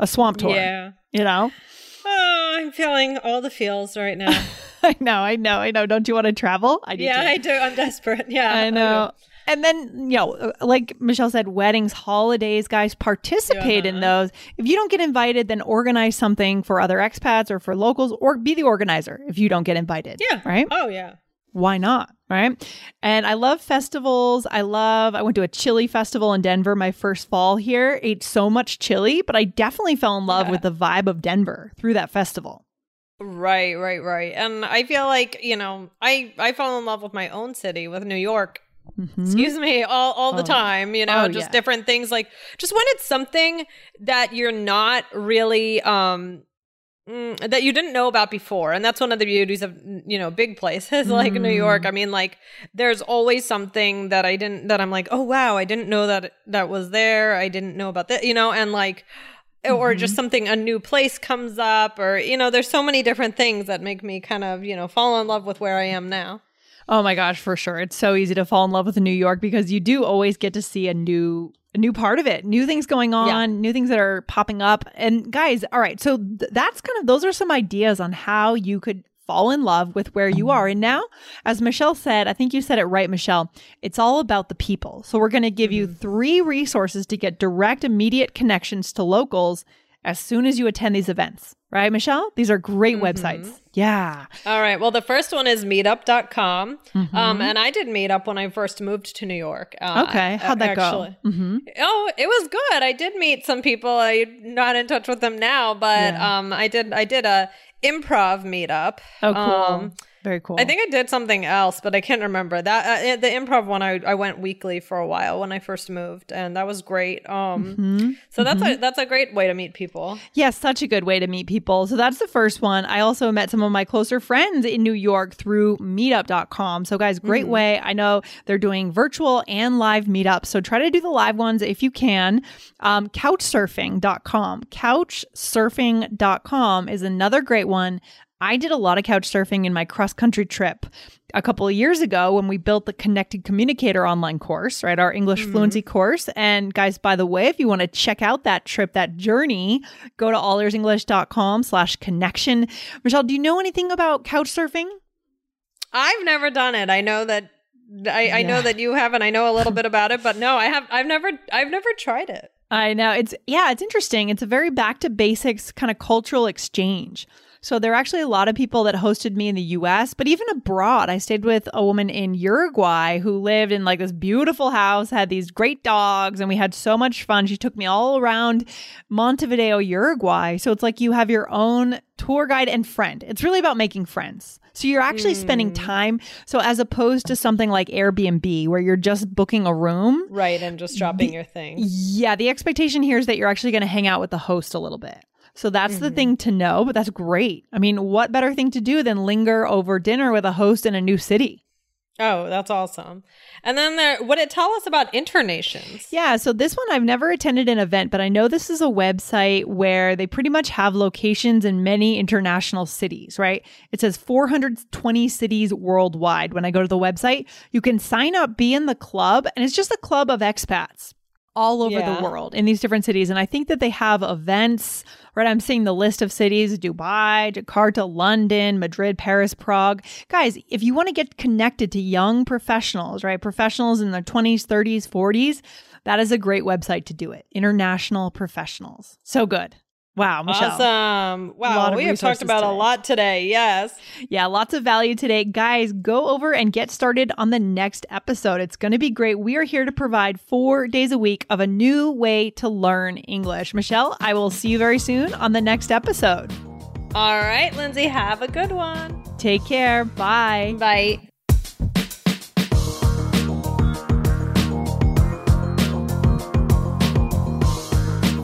A 0.00 0.06
swamp 0.06 0.36
tour. 0.38 0.54
Yeah. 0.54 0.92
You 1.12 1.24
know. 1.24 1.50
Oh, 2.06 2.56
I'm 2.58 2.72
feeling 2.72 3.18
all 3.18 3.40
the 3.40 3.50
feels 3.50 3.96
right 3.96 4.16
now. 4.16 4.30
I 4.82 4.96
know. 5.00 5.20
I 5.20 5.36
know. 5.36 5.58
I 5.58 5.70
know. 5.72 5.86
Don't 5.86 6.06
you 6.08 6.14
want 6.14 6.26
to 6.26 6.32
travel? 6.32 6.80
I 6.84 6.96
do. 6.96 7.02
yeah. 7.04 7.20
I 7.22 7.36
do. 7.36 7.50
I'm 7.50 7.74
desperate. 7.74 8.26
Yeah. 8.28 8.54
I 8.54 8.70
know. 8.70 9.10
And 9.46 9.64
then, 9.64 10.10
you 10.10 10.16
know, 10.18 10.52
like 10.60 11.00
Michelle 11.00 11.30
said, 11.30 11.48
weddings, 11.48 11.92
holidays, 11.92 12.68
guys, 12.68 12.94
participate 12.94 13.86
in 13.86 13.96
Uh-huh. 13.96 14.22
those. 14.24 14.30
If 14.58 14.66
you 14.68 14.76
don't 14.76 14.90
get 14.90 15.00
invited, 15.00 15.48
then 15.48 15.62
organize 15.62 16.16
something 16.16 16.62
for 16.62 16.80
other 16.80 16.98
expats 16.98 17.50
or 17.50 17.58
for 17.58 17.74
locals 17.74 18.12
or 18.20 18.36
be 18.36 18.54
the 18.54 18.62
organizer 18.64 19.20
if 19.26 19.38
you 19.38 19.48
don't 19.48 19.62
get 19.64 19.76
invited. 19.78 20.20
Yeah. 20.30 20.42
Right? 20.44 20.66
Oh, 20.70 20.88
yeah. 20.88 21.14
Why 21.58 21.78
not? 21.78 22.10
Right. 22.30 22.62
And 23.02 23.26
I 23.26 23.34
love 23.34 23.60
festivals. 23.60 24.46
I 24.50 24.60
love, 24.60 25.14
I 25.14 25.22
went 25.22 25.34
to 25.36 25.42
a 25.42 25.48
chili 25.48 25.86
festival 25.86 26.34
in 26.34 26.42
Denver 26.42 26.76
my 26.76 26.92
first 26.92 27.28
fall 27.30 27.56
here, 27.56 27.98
ate 28.02 28.22
so 28.22 28.50
much 28.50 28.78
chili, 28.78 29.22
but 29.22 29.34
I 29.34 29.44
definitely 29.44 29.96
fell 29.96 30.18
in 30.18 30.26
love 30.26 30.48
with 30.48 30.60
the 30.60 30.70
vibe 30.72 31.06
of 31.06 31.22
Denver 31.22 31.72
through 31.78 31.94
that 31.94 32.10
festival. 32.10 32.66
Right, 33.20 33.74
right, 33.74 34.02
right. 34.02 34.32
And 34.36 34.64
I 34.64 34.84
feel 34.84 35.06
like, 35.06 35.42
you 35.42 35.56
know, 35.56 35.90
I 36.02 36.32
I 36.38 36.52
fall 36.52 36.78
in 36.78 36.84
love 36.84 37.02
with 37.02 37.14
my 37.14 37.30
own 37.30 37.54
city, 37.54 37.88
with 37.88 38.04
New 38.04 38.14
York. 38.14 38.60
Excuse 39.18 39.58
me, 39.58 39.82
all 39.82 40.12
all 40.12 40.32
the 40.32 40.42
Mm-hmm. 40.42 40.52
Oh. 40.52 40.54
time, 40.54 40.94
you 40.94 41.06
know, 41.06 41.24
Oh, 41.24 41.28
just 41.28 41.46
yeah. 41.48 41.50
different 41.52 41.86
things 41.86 42.10
like 42.10 42.28
just 42.58 42.72
when 42.74 42.82
it's 42.88 43.04
something 43.06 43.64
that 44.00 44.34
you're 44.34 44.52
not 44.52 45.04
really 45.14 45.80
um 45.82 46.42
mm, 47.08 47.50
that 47.50 47.62
you 47.62 47.72
didn't 47.72 47.92
know 47.92 48.06
about 48.08 48.30
before 48.30 48.72
and 48.72 48.84
that's 48.84 49.00
one 49.00 49.12
of 49.12 49.18
the 49.18 49.24
beauties 49.24 49.62
of 49.62 49.72
you 50.06 50.18
know 50.18 50.30
big 50.30 50.56
places 50.56 51.08
like 51.20 51.32
new 51.32 51.48
york 51.66 51.82
Mm. 51.82 51.86
i 51.86 51.90
mean 51.90 52.10
like 52.10 52.38
there's 52.74 53.00
always 53.02 53.44
something 53.44 54.10
that 54.10 54.24
i 54.26 54.36
didn't 54.36 54.68
that 54.68 54.80
i'm 54.80 54.90
like 54.90 55.08
oh 55.10 55.22
wow 55.22 55.56
i 55.56 55.64
didn't 55.64 55.88
know 55.88 56.06
that 56.06 56.32
that 56.46 56.68
was 56.68 56.90
there 56.90 57.34
i 57.36 57.48
didn't 57.48 57.76
know 57.76 57.88
about 57.88 58.08
that 58.08 58.24
you 58.24 58.34
know 58.34 58.52
and 58.52 58.72
like 58.72 59.04
or 59.64 59.90
Mm-hmm. 59.90 59.98
just 59.98 60.14
something 60.14 60.48
a 60.48 60.54
new 60.56 60.78
place 60.78 61.18
comes 61.18 61.58
up 61.58 61.98
or 61.98 62.16
you 62.18 62.36
know 62.36 62.48
there's 62.50 62.70
so 62.70 62.82
many 62.82 63.02
different 63.02 63.36
things 63.36 63.66
that 63.66 63.80
make 63.82 64.02
me 64.02 64.20
kind 64.20 64.44
of 64.44 64.62
you 64.64 64.76
know 64.76 64.86
fall 64.86 65.20
in 65.20 65.26
love 65.26 65.44
with 65.44 65.58
where 65.60 65.78
i 65.78 65.84
am 65.84 66.08
now 66.08 66.40
Oh 66.90 67.02
my 67.02 67.14
gosh, 67.14 67.38
for 67.38 67.54
sure. 67.54 67.78
It's 67.80 67.94
so 67.96 68.14
easy 68.14 68.34
to 68.34 68.46
fall 68.46 68.64
in 68.64 68.70
love 68.70 68.86
with 68.86 68.96
New 68.98 69.10
York 69.12 69.42
because 69.42 69.70
you 69.70 69.78
do 69.78 70.04
always 70.06 70.38
get 70.38 70.54
to 70.54 70.62
see 70.62 70.88
a 70.88 70.94
new 70.94 71.52
a 71.74 71.78
new 71.78 71.92
part 71.92 72.18
of 72.18 72.26
it, 72.26 72.44
new 72.44 72.66
things 72.66 72.86
going 72.86 73.14
on, 73.14 73.28
Yeah. 73.28 73.46
new 73.60 73.72
things 73.72 73.88
that 73.90 73.98
are 73.98 74.22
popping 74.22 74.62
up. 74.62 74.84
And 74.94 75.30
guys, 75.30 75.64
all 75.72 75.80
right, 75.80 76.00
so 76.00 76.16
th- 76.16 76.50
that's 76.50 76.80
kind 76.80 76.98
of 77.00 77.06
those 77.06 77.24
are 77.24 77.32
some 77.32 77.50
ideas 77.50 78.00
on 78.00 78.12
how 78.12 78.54
you 78.54 78.80
could 78.80 79.04
fall 79.26 79.50
in 79.50 79.62
love 79.62 79.94
with 79.94 80.14
where 80.14 80.30
you 80.30 80.48
are. 80.48 80.68
And 80.68 80.80
now, 80.80 81.02
as 81.44 81.60
Michelle 81.60 81.94
said, 81.94 82.26
I 82.26 82.32
think 82.32 82.54
you 82.54 82.62
said 82.62 82.78
it 82.78 82.84
right, 82.84 83.10
Michelle, 83.10 83.52
it's 83.82 83.98
all 83.98 84.20
about 84.20 84.48
the 84.48 84.54
people. 84.54 85.02
So 85.02 85.18
we're 85.18 85.28
going 85.28 85.42
to 85.42 85.50
give 85.50 85.70
you 85.70 85.86
mm-hmm. 85.86 85.96
three 85.96 86.40
resources 86.40 87.06
to 87.06 87.16
get 87.18 87.38
direct 87.38 87.84
immediate 87.84 88.34
connections 88.34 88.90
to 88.94 89.02
locals 89.02 89.66
as 90.04 90.18
soon 90.18 90.46
as 90.46 90.58
you 90.58 90.66
attend 90.66 90.94
these 90.94 91.08
events. 91.08 91.54
Right, 91.70 91.92
Michelle? 91.92 92.30
These 92.34 92.50
are 92.50 92.56
great 92.56 92.96
websites. 92.96 93.60
Yeah. 93.74 94.24
All 94.46 94.62
right. 94.62 94.80
Well, 94.80 94.90
the 94.90 95.02
first 95.02 95.32
one 95.32 95.46
is 95.46 95.66
meetup.com. 95.66 96.78
Mm-hmm. 96.94 97.14
Um, 97.16 97.42
and 97.42 97.58
I 97.58 97.70
did 97.70 97.88
meetup 97.88 98.26
when 98.26 98.38
I 98.38 98.48
first 98.48 98.80
moved 98.80 99.14
to 99.16 99.26
New 99.26 99.34
York. 99.34 99.74
Uh, 99.80 100.06
Okay. 100.08 100.36
How'd 100.36 100.60
that 100.60 100.78
actually. 100.78 101.16
go? 101.22 101.30
hmm 101.30 101.58
Oh, 101.78 102.10
it 102.16 102.26
was 102.26 102.48
good. 102.48 102.82
I 102.82 102.92
did 102.92 103.16
meet 103.16 103.44
some 103.44 103.60
people. 103.60 103.90
I'm 103.90 104.54
not 104.54 104.76
in 104.76 104.86
touch 104.86 105.08
with 105.08 105.20
them 105.20 105.36
now, 105.38 105.74
but 105.74 106.14
Yeah. 106.14 106.38
um, 106.38 106.52
I 106.54 106.68
did. 106.68 106.92
I 106.94 107.04
did 107.04 107.26
a 107.26 107.50
improv 107.82 108.44
meetup. 108.44 108.98
Oh, 109.22 109.34
cool. 109.34 109.42
Um, 109.42 109.92
Very 110.24 110.40
cool. 110.40 110.56
I 110.58 110.64
think 110.64 110.80
I 110.86 110.90
did 110.90 111.08
something 111.08 111.44
else, 111.44 111.80
but 111.80 111.94
I 111.94 112.00
can't 112.00 112.22
remember 112.22 112.60
that. 112.60 113.08
Uh, 113.08 113.16
the 113.16 113.28
improv 113.28 113.66
one, 113.66 113.82
I, 113.82 114.00
I 114.06 114.14
went 114.14 114.38
weekly 114.40 114.80
for 114.80 114.98
a 114.98 115.06
while 115.06 115.40
when 115.40 115.52
I 115.52 115.58
first 115.60 115.88
moved, 115.90 116.32
and 116.32 116.56
that 116.56 116.66
was 116.66 116.82
great. 116.82 117.28
Um, 117.28 117.64
Mm-hmm. 117.76 118.10
so 118.30 118.42
that's 118.44 118.62
a 118.62 118.76
that's 118.76 118.98
a 118.98 119.06
great 119.06 119.32
way 119.34 119.46
to 119.46 119.54
meet 119.54 119.74
people. 119.74 120.18
Yes, 120.34 120.56
such 120.58 120.82
a 120.82 120.86
good 120.86 121.04
way 121.04 121.18
to 121.20 121.26
meet 121.26 121.46
people. 121.46 121.86
So 121.86 121.96
that's 121.96 122.18
the 122.18 122.26
first 122.26 122.60
one. 122.62 122.84
I 122.84 123.00
also 123.00 123.30
met 123.32 123.50
some 123.50 123.62
of 123.62 123.72
my 123.72 123.84
closer 123.84 124.20
friends 124.20 124.64
in 124.66 124.82
New 124.82 124.92
York 124.92 125.34
through 125.34 125.76
meetup.com. 125.78 126.84
So, 126.84 126.98
guys, 126.98 127.18
great 127.18 127.48
way. 127.48 127.78
I 127.80 127.92
know 127.92 128.22
they're 128.46 128.58
doing 128.58 128.90
virtual 128.92 129.44
and 129.46 129.78
live 129.78 130.04
meetups. 130.06 130.46
So, 130.46 130.60
try 130.60 130.78
to 130.80 130.90
do 130.90 131.00
the 131.00 131.08
live 131.10 131.36
ones 131.36 131.62
if 131.62 131.82
you 131.82 131.90
can. 131.90 132.42
Um, 132.80 133.08
couchsurfing.com. 133.08 134.62
Couchsurfing.com 134.70 136.88
is 136.88 137.02
another 137.02 137.42
great 137.42 137.68
one. 137.68 138.00
I 138.40 138.56
did 138.56 138.70
a 138.70 138.76
lot 138.76 138.98
of 138.98 139.04
couch 139.04 139.28
surfing 139.28 139.66
in 139.66 139.72
my 139.72 139.84
cross 139.84 140.12
country 140.12 140.46
trip 140.46 140.86
a 141.34 141.42
couple 141.42 141.66
of 141.66 141.74
years 141.74 142.00
ago 142.00 142.32
when 142.32 142.48
we 142.48 142.56
built 142.56 142.86
the 142.86 142.92
Connected 142.92 143.44
Communicator 143.44 144.06
online 144.06 144.38
course, 144.38 144.82
right? 144.82 144.98
Our 144.98 145.12
English 145.12 145.42
mm-hmm. 145.42 145.52
fluency 145.52 145.82
course. 145.82 146.28
And 146.36 146.72
guys, 146.72 146.98
by 146.98 147.16
the 147.16 147.26
way, 147.26 147.46
if 147.48 147.58
you 147.58 147.68
want 147.68 147.80
to 147.80 147.86
check 147.86 148.22
out 148.22 148.44
that 148.44 148.64
trip, 148.64 148.92
that 148.92 149.16
journey, 149.16 149.82
go 150.16 150.30
to 150.30 150.36
allearsenglish.com 150.36 151.64
slash 151.64 151.96
connection. 151.96 152.68
Michelle, 153.04 153.24
do 153.24 153.34
you 153.34 153.40
know 153.40 153.58
anything 153.58 153.90
about 153.90 154.24
couch 154.24 154.50
surfing? 154.50 154.88
I've 155.92 156.24
never 156.24 156.50
done 156.50 156.74
it. 156.74 156.90
I 156.90 157.00
know 157.00 157.24
that. 157.24 157.50
I, 158.06 158.30
I 158.30 158.42
know 158.42 158.60
that 158.60 158.78
you 158.78 158.92
have, 158.92 159.14
and 159.14 159.24
I 159.24 159.30
know 159.30 159.50
a 159.50 159.56
little 159.56 159.72
bit 159.72 159.86
about 159.86 160.12
it, 160.12 160.22
but 160.22 160.36
no, 160.36 160.56
I 160.56 160.66
have. 160.66 160.86
I've 160.90 161.06
never. 161.06 161.30
I've 161.50 161.70
never 161.70 161.88
tried 161.96 162.28
it. 162.28 162.52
I 162.70 162.92
know. 162.92 163.12
It's 163.12 163.34
yeah, 163.46 163.70
it's 163.70 163.80
interesting. 163.80 164.28
It's 164.28 164.42
a 164.42 164.46
very 164.46 164.68
back 164.68 165.00
to 165.00 165.10
basics 165.10 165.72
kind 165.72 165.90
of 165.90 165.98
cultural 165.98 166.46
exchange. 166.46 167.26
So 167.60 167.78
there 167.78 167.92
are 167.92 167.96
actually 167.96 168.22
a 168.22 168.28
lot 168.28 168.48
of 168.48 168.54
people 168.54 168.84
that 168.84 168.94
hosted 168.94 169.34
me 169.34 169.48
in 169.48 169.54
the 169.54 169.62
US, 169.62 170.14
but 170.14 170.28
even 170.28 170.48
abroad. 170.50 171.10
I 171.10 171.18
stayed 171.18 171.44
with 171.44 171.68
a 171.74 171.84
woman 171.84 172.08
in 172.08 172.34
Uruguay 172.34 173.18
who 173.18 173.38
lived 173.38 173.72
in 173.72 173.84
like 173.84 173.98
this 173.98 174.12
beautiful 174.12 174.70
house, 174.70 175.10
had 175.10 175.28
these 175.28 175.50
great 175.50 175.82
dogs, 175.82 176.40
and 176.40 176.48
we 176.48 176.56
had 176.56 176.74
so 176.74 176.96
much 176.96 177.24
fun. 177.24 177.46
She 177.46 177.56
took 177.56 177.76
me 177.76 177.86
all 177.86 178.18
around 178.18 178.68
Montevideo, 179.08 179.78
Uruguay. 179.78 180.56
So 180.56 180.72
it's 180.72 180.82
like 180.82 181.00
you 181.00 181.12
have 181.12 181.30
your 181.30 181.50
own 181.50 182.00
tour 182.16 182.46
guide 182.46 182.68
and 182.68 182.86
friend. 182.86 183.24
It's 183.26 183.42
really 183.42 183.58
about 183.58 183.76
making 183.76 184.06
friends. 184.06 184.60
So 184.78 184.86
you're 184.86 185.02
actually 185.02 185.34
spending 185.34 185.68
hmm. 185.68 185.74
time. 185.74 186.20
So 186.46 186.60
as 186.60 186.78
opposed 186.78 187.26
to 187.26 187.36
something 187.36 187.68
like 187.68 187.88
Airbnb 187.88 188.68
where 188.68 188.78
you're 188.78 188.96
just 188.96 189.34
booking 189.34 189.66
a 189.66 189.74
room, 189.74 190.26
Right, 190.30 190.62
and 190.62 190.78
just 190.78 190.96
dropping 190.96 191.32
your 191.32 191.42
thing. 191.44 191.78
yeah, 191.80 192.36
the 192.36 192.48
expectation 192.48 193.02
here 193.02 193.18
is 193.18 193.26
that 193.26 193.36
you're 193.36 193.48
actually 193.48 193.72
going 193.72 193.80
to 193.80 193.88
hang 193.88 194.06
out 194.06 194.20
with 194.20 194.30
the 194.30 194.38
host 194.38 194.74
a 194.74 194.78
little 194.78 194.98
bit. 194.98 195.24
So 195.58 195.70
that's 195.70 195.98
the 195.98 196.06
mm-hmm. 196.06 196.14
thing 196.14 196.36
to 196.36 196.52
know, 196.52 196.84
but 196.84 196.94
that's 196.94 197.10
great. 197.10 197.66
I 197.72 197.80
mean, 197.80 198.04
what 198.04 198.30
better 198.30 198.54
thing 198.54 198.70
to 198.70 198.80
do 198.80 199.02
than 199.02 199.26
linger 199.26 199.66
over 199.66 199.98
dinner 199.98 200.30
with 200.30 200.44
a 200.44 200.52
host 200.52 200.86
in 200.86 200.94
a 200.94 201.00
new 201.00 201.18
city? 201.18 201.64
Oh, 202.20 202.48
that's 202.48 202.70
awesome. 202.70 203.24
And 203.64 203.76
then 203.76 203.96
there, 203.96 204.22
what 204.22 204.38
it 204.38 204.50
tell 204.50 204.70
us 204.74 204.86
about 204.86 205.12
internations? 205.12 206.12
Yeah, 206.12 206.36
so 206.36 206.52
this 206.52 206.76
one 206.76 206.86
I've 206.92 207.02
never 207.02 207.32
attended 207.32 207.68
an 207.68 207.80
event, 207.80 208.12
but 208.12 208.20
I 208.20 208.28
know 208.28 208.46
this 208.46 208.70
is 208.70 208.80
a 208.80 208.84
website 208.84 209.64
where 209.64 210.14
they 210.14 210.28
pretty 210.28 210.48
much 210.48 210.68
have 210.68 210.94
locations 210.94 211.64
in 211.64 211.82
many 211.82 212.20
international 212.20 212.86
cities, 212.86 213.36
right? 213.36 213.66
It 213.90 214.00
says 214.00 214.16
420 214.16 215.28
cities 215.28 215.74
worldwide. 215.74 216.54
When 216.54 216.64
I 216.64 216.70
go 216.70 216.82
to 216.82 216.88
the 216.88 216.96
website, 216.96 217.46
you 217.72 217.80
can 217.80 217.98
sign 217.98 218.36
up, 218.36 218.56
be 218.56 218.74
in 218.74 218.86
the 218.86 218.94
club, 218.94 219.48
and 219.56 219.64
it's 219.64 219.74
just 219.74 219.90
a 219.90 219.98
club 219.98 220.30
of 220.30 220.38
expats 220.38 221.14
all 221.58 221.82
over 221.82 221.98
Yeah. 221.98 222.14
the 222.14 222.22
world 222.22 222.54
in 222.54 222.64
these 222.64 222.80
different 222.80 223.04
cities. 223.04 223.30
And 223.30 223.38
I 223.38 223.46
think 223.46 223.66
that 223.68 223.80
they 223.80 223.90
have 223.90 224.22
events, 224.22 225.02
right? 225.34 225.46
I'm 225.46 225.58
seeing 225.60 225.82
the 225.84 225.94
list 225.94 226.22
of 226.22 226.30
cities 226.30 226.78
Dubai, 226.78 227.52
Jakarta, 227.52 228.08
London, 228.08 228.78
Madrid, 228.78 229.18
Paris, 229.18 229.54
Prague. 229.54 230.02
Guys, 230.28 230.56
if 230.68 230.82
you 230.82 230.94
want 230.94 231.08
to 231.08 231.12
get 231.14 231.36
connected 231.36 231.90
to 231.92 232.00
young 232.00 232.44
professionals, 232.44 233.24
right? 233.24 233.40
Professionals 233.40 234.00
in 234.00 234.12
their 234.12 234.22
20s, 234.22 234.64
30s, 234.64 235.08
40s, 235.08 235.60
that 236.04 236.20
is 236.20 236.30
a 236.30 236.38
great 236.38 236.62
website 236.62 237.04
to 237.06 237.14
do 237.14 237.32
it. 237.32 237.44
International 237.52 238.30
professionals. 238.30 239.18
So 239.24 239.44
good. 239.44 239.74
Wow, 240.18 240.42
Michelle. 240.42 240.72
Awesome. 240.72 241.54
Wow, 241.56 241.94
we 241.94 242.04
have 242.04 242.18
talked 242.18 242.42
about 242.42 242.64
a 242.64 242.70
lot 242.70 243.04
today. 243.04 243.46
Yes. 243.46 243.94
Yeah, 244.28 244.46
lots 244.46 244.74
of 244.74 244.82
value 244.82 245.14
today. 245.14 245.44
Guys, 245.44 245.92
go 245.92 246.28
over 246.28 246.54
and 246.54 246.72
get 246.72 246.90
started 246.90 247.32
on 247.38 247.50
the 247.50 247.58
next 247.58 248.04
episode. 248.10 248.60
It's 248.60 248.76
going 248.76 248.92
to 248.92 248.98
be 248.98 249.10
great. 249.10 249.38
We 249.38 249.56
are 249.56 249.64
here 249.64 249.84
to 249.84 249.92
provide 249.92 250.40
four 250.40 250.88
days 250.88 251.12
a 251.12 251.18
week 251.18 251.46
of 251.50 251.60
a 251.60 251.66
new 251.66 252.10
way 252.10 252.50
to 252.50 252.68
learn 252.68 253.18
English. 253.18 253.74
Michelle, 253.74 254.16
I 254.20 254.34
will 254.34 254.50
see 254.50 254.68
you 254.68 254.78
very 254.78 254.98
soon 254.98 255.32
on 255.34 255.52
the 255.52 255.60
next 255.60 255.90
episode. 255.90 256.52
All 257.14 257.38
right, 257.38 257.74
Lindsay, 257.76 258.06
have 258.06 258.42
a 258.42 258.48
good 258.48 258.72
one. 258.72 259.22
Take 259.38 259.64
care. 259.64 260.04
Bye. 260.04 260.74
Bye. 260.78 261.28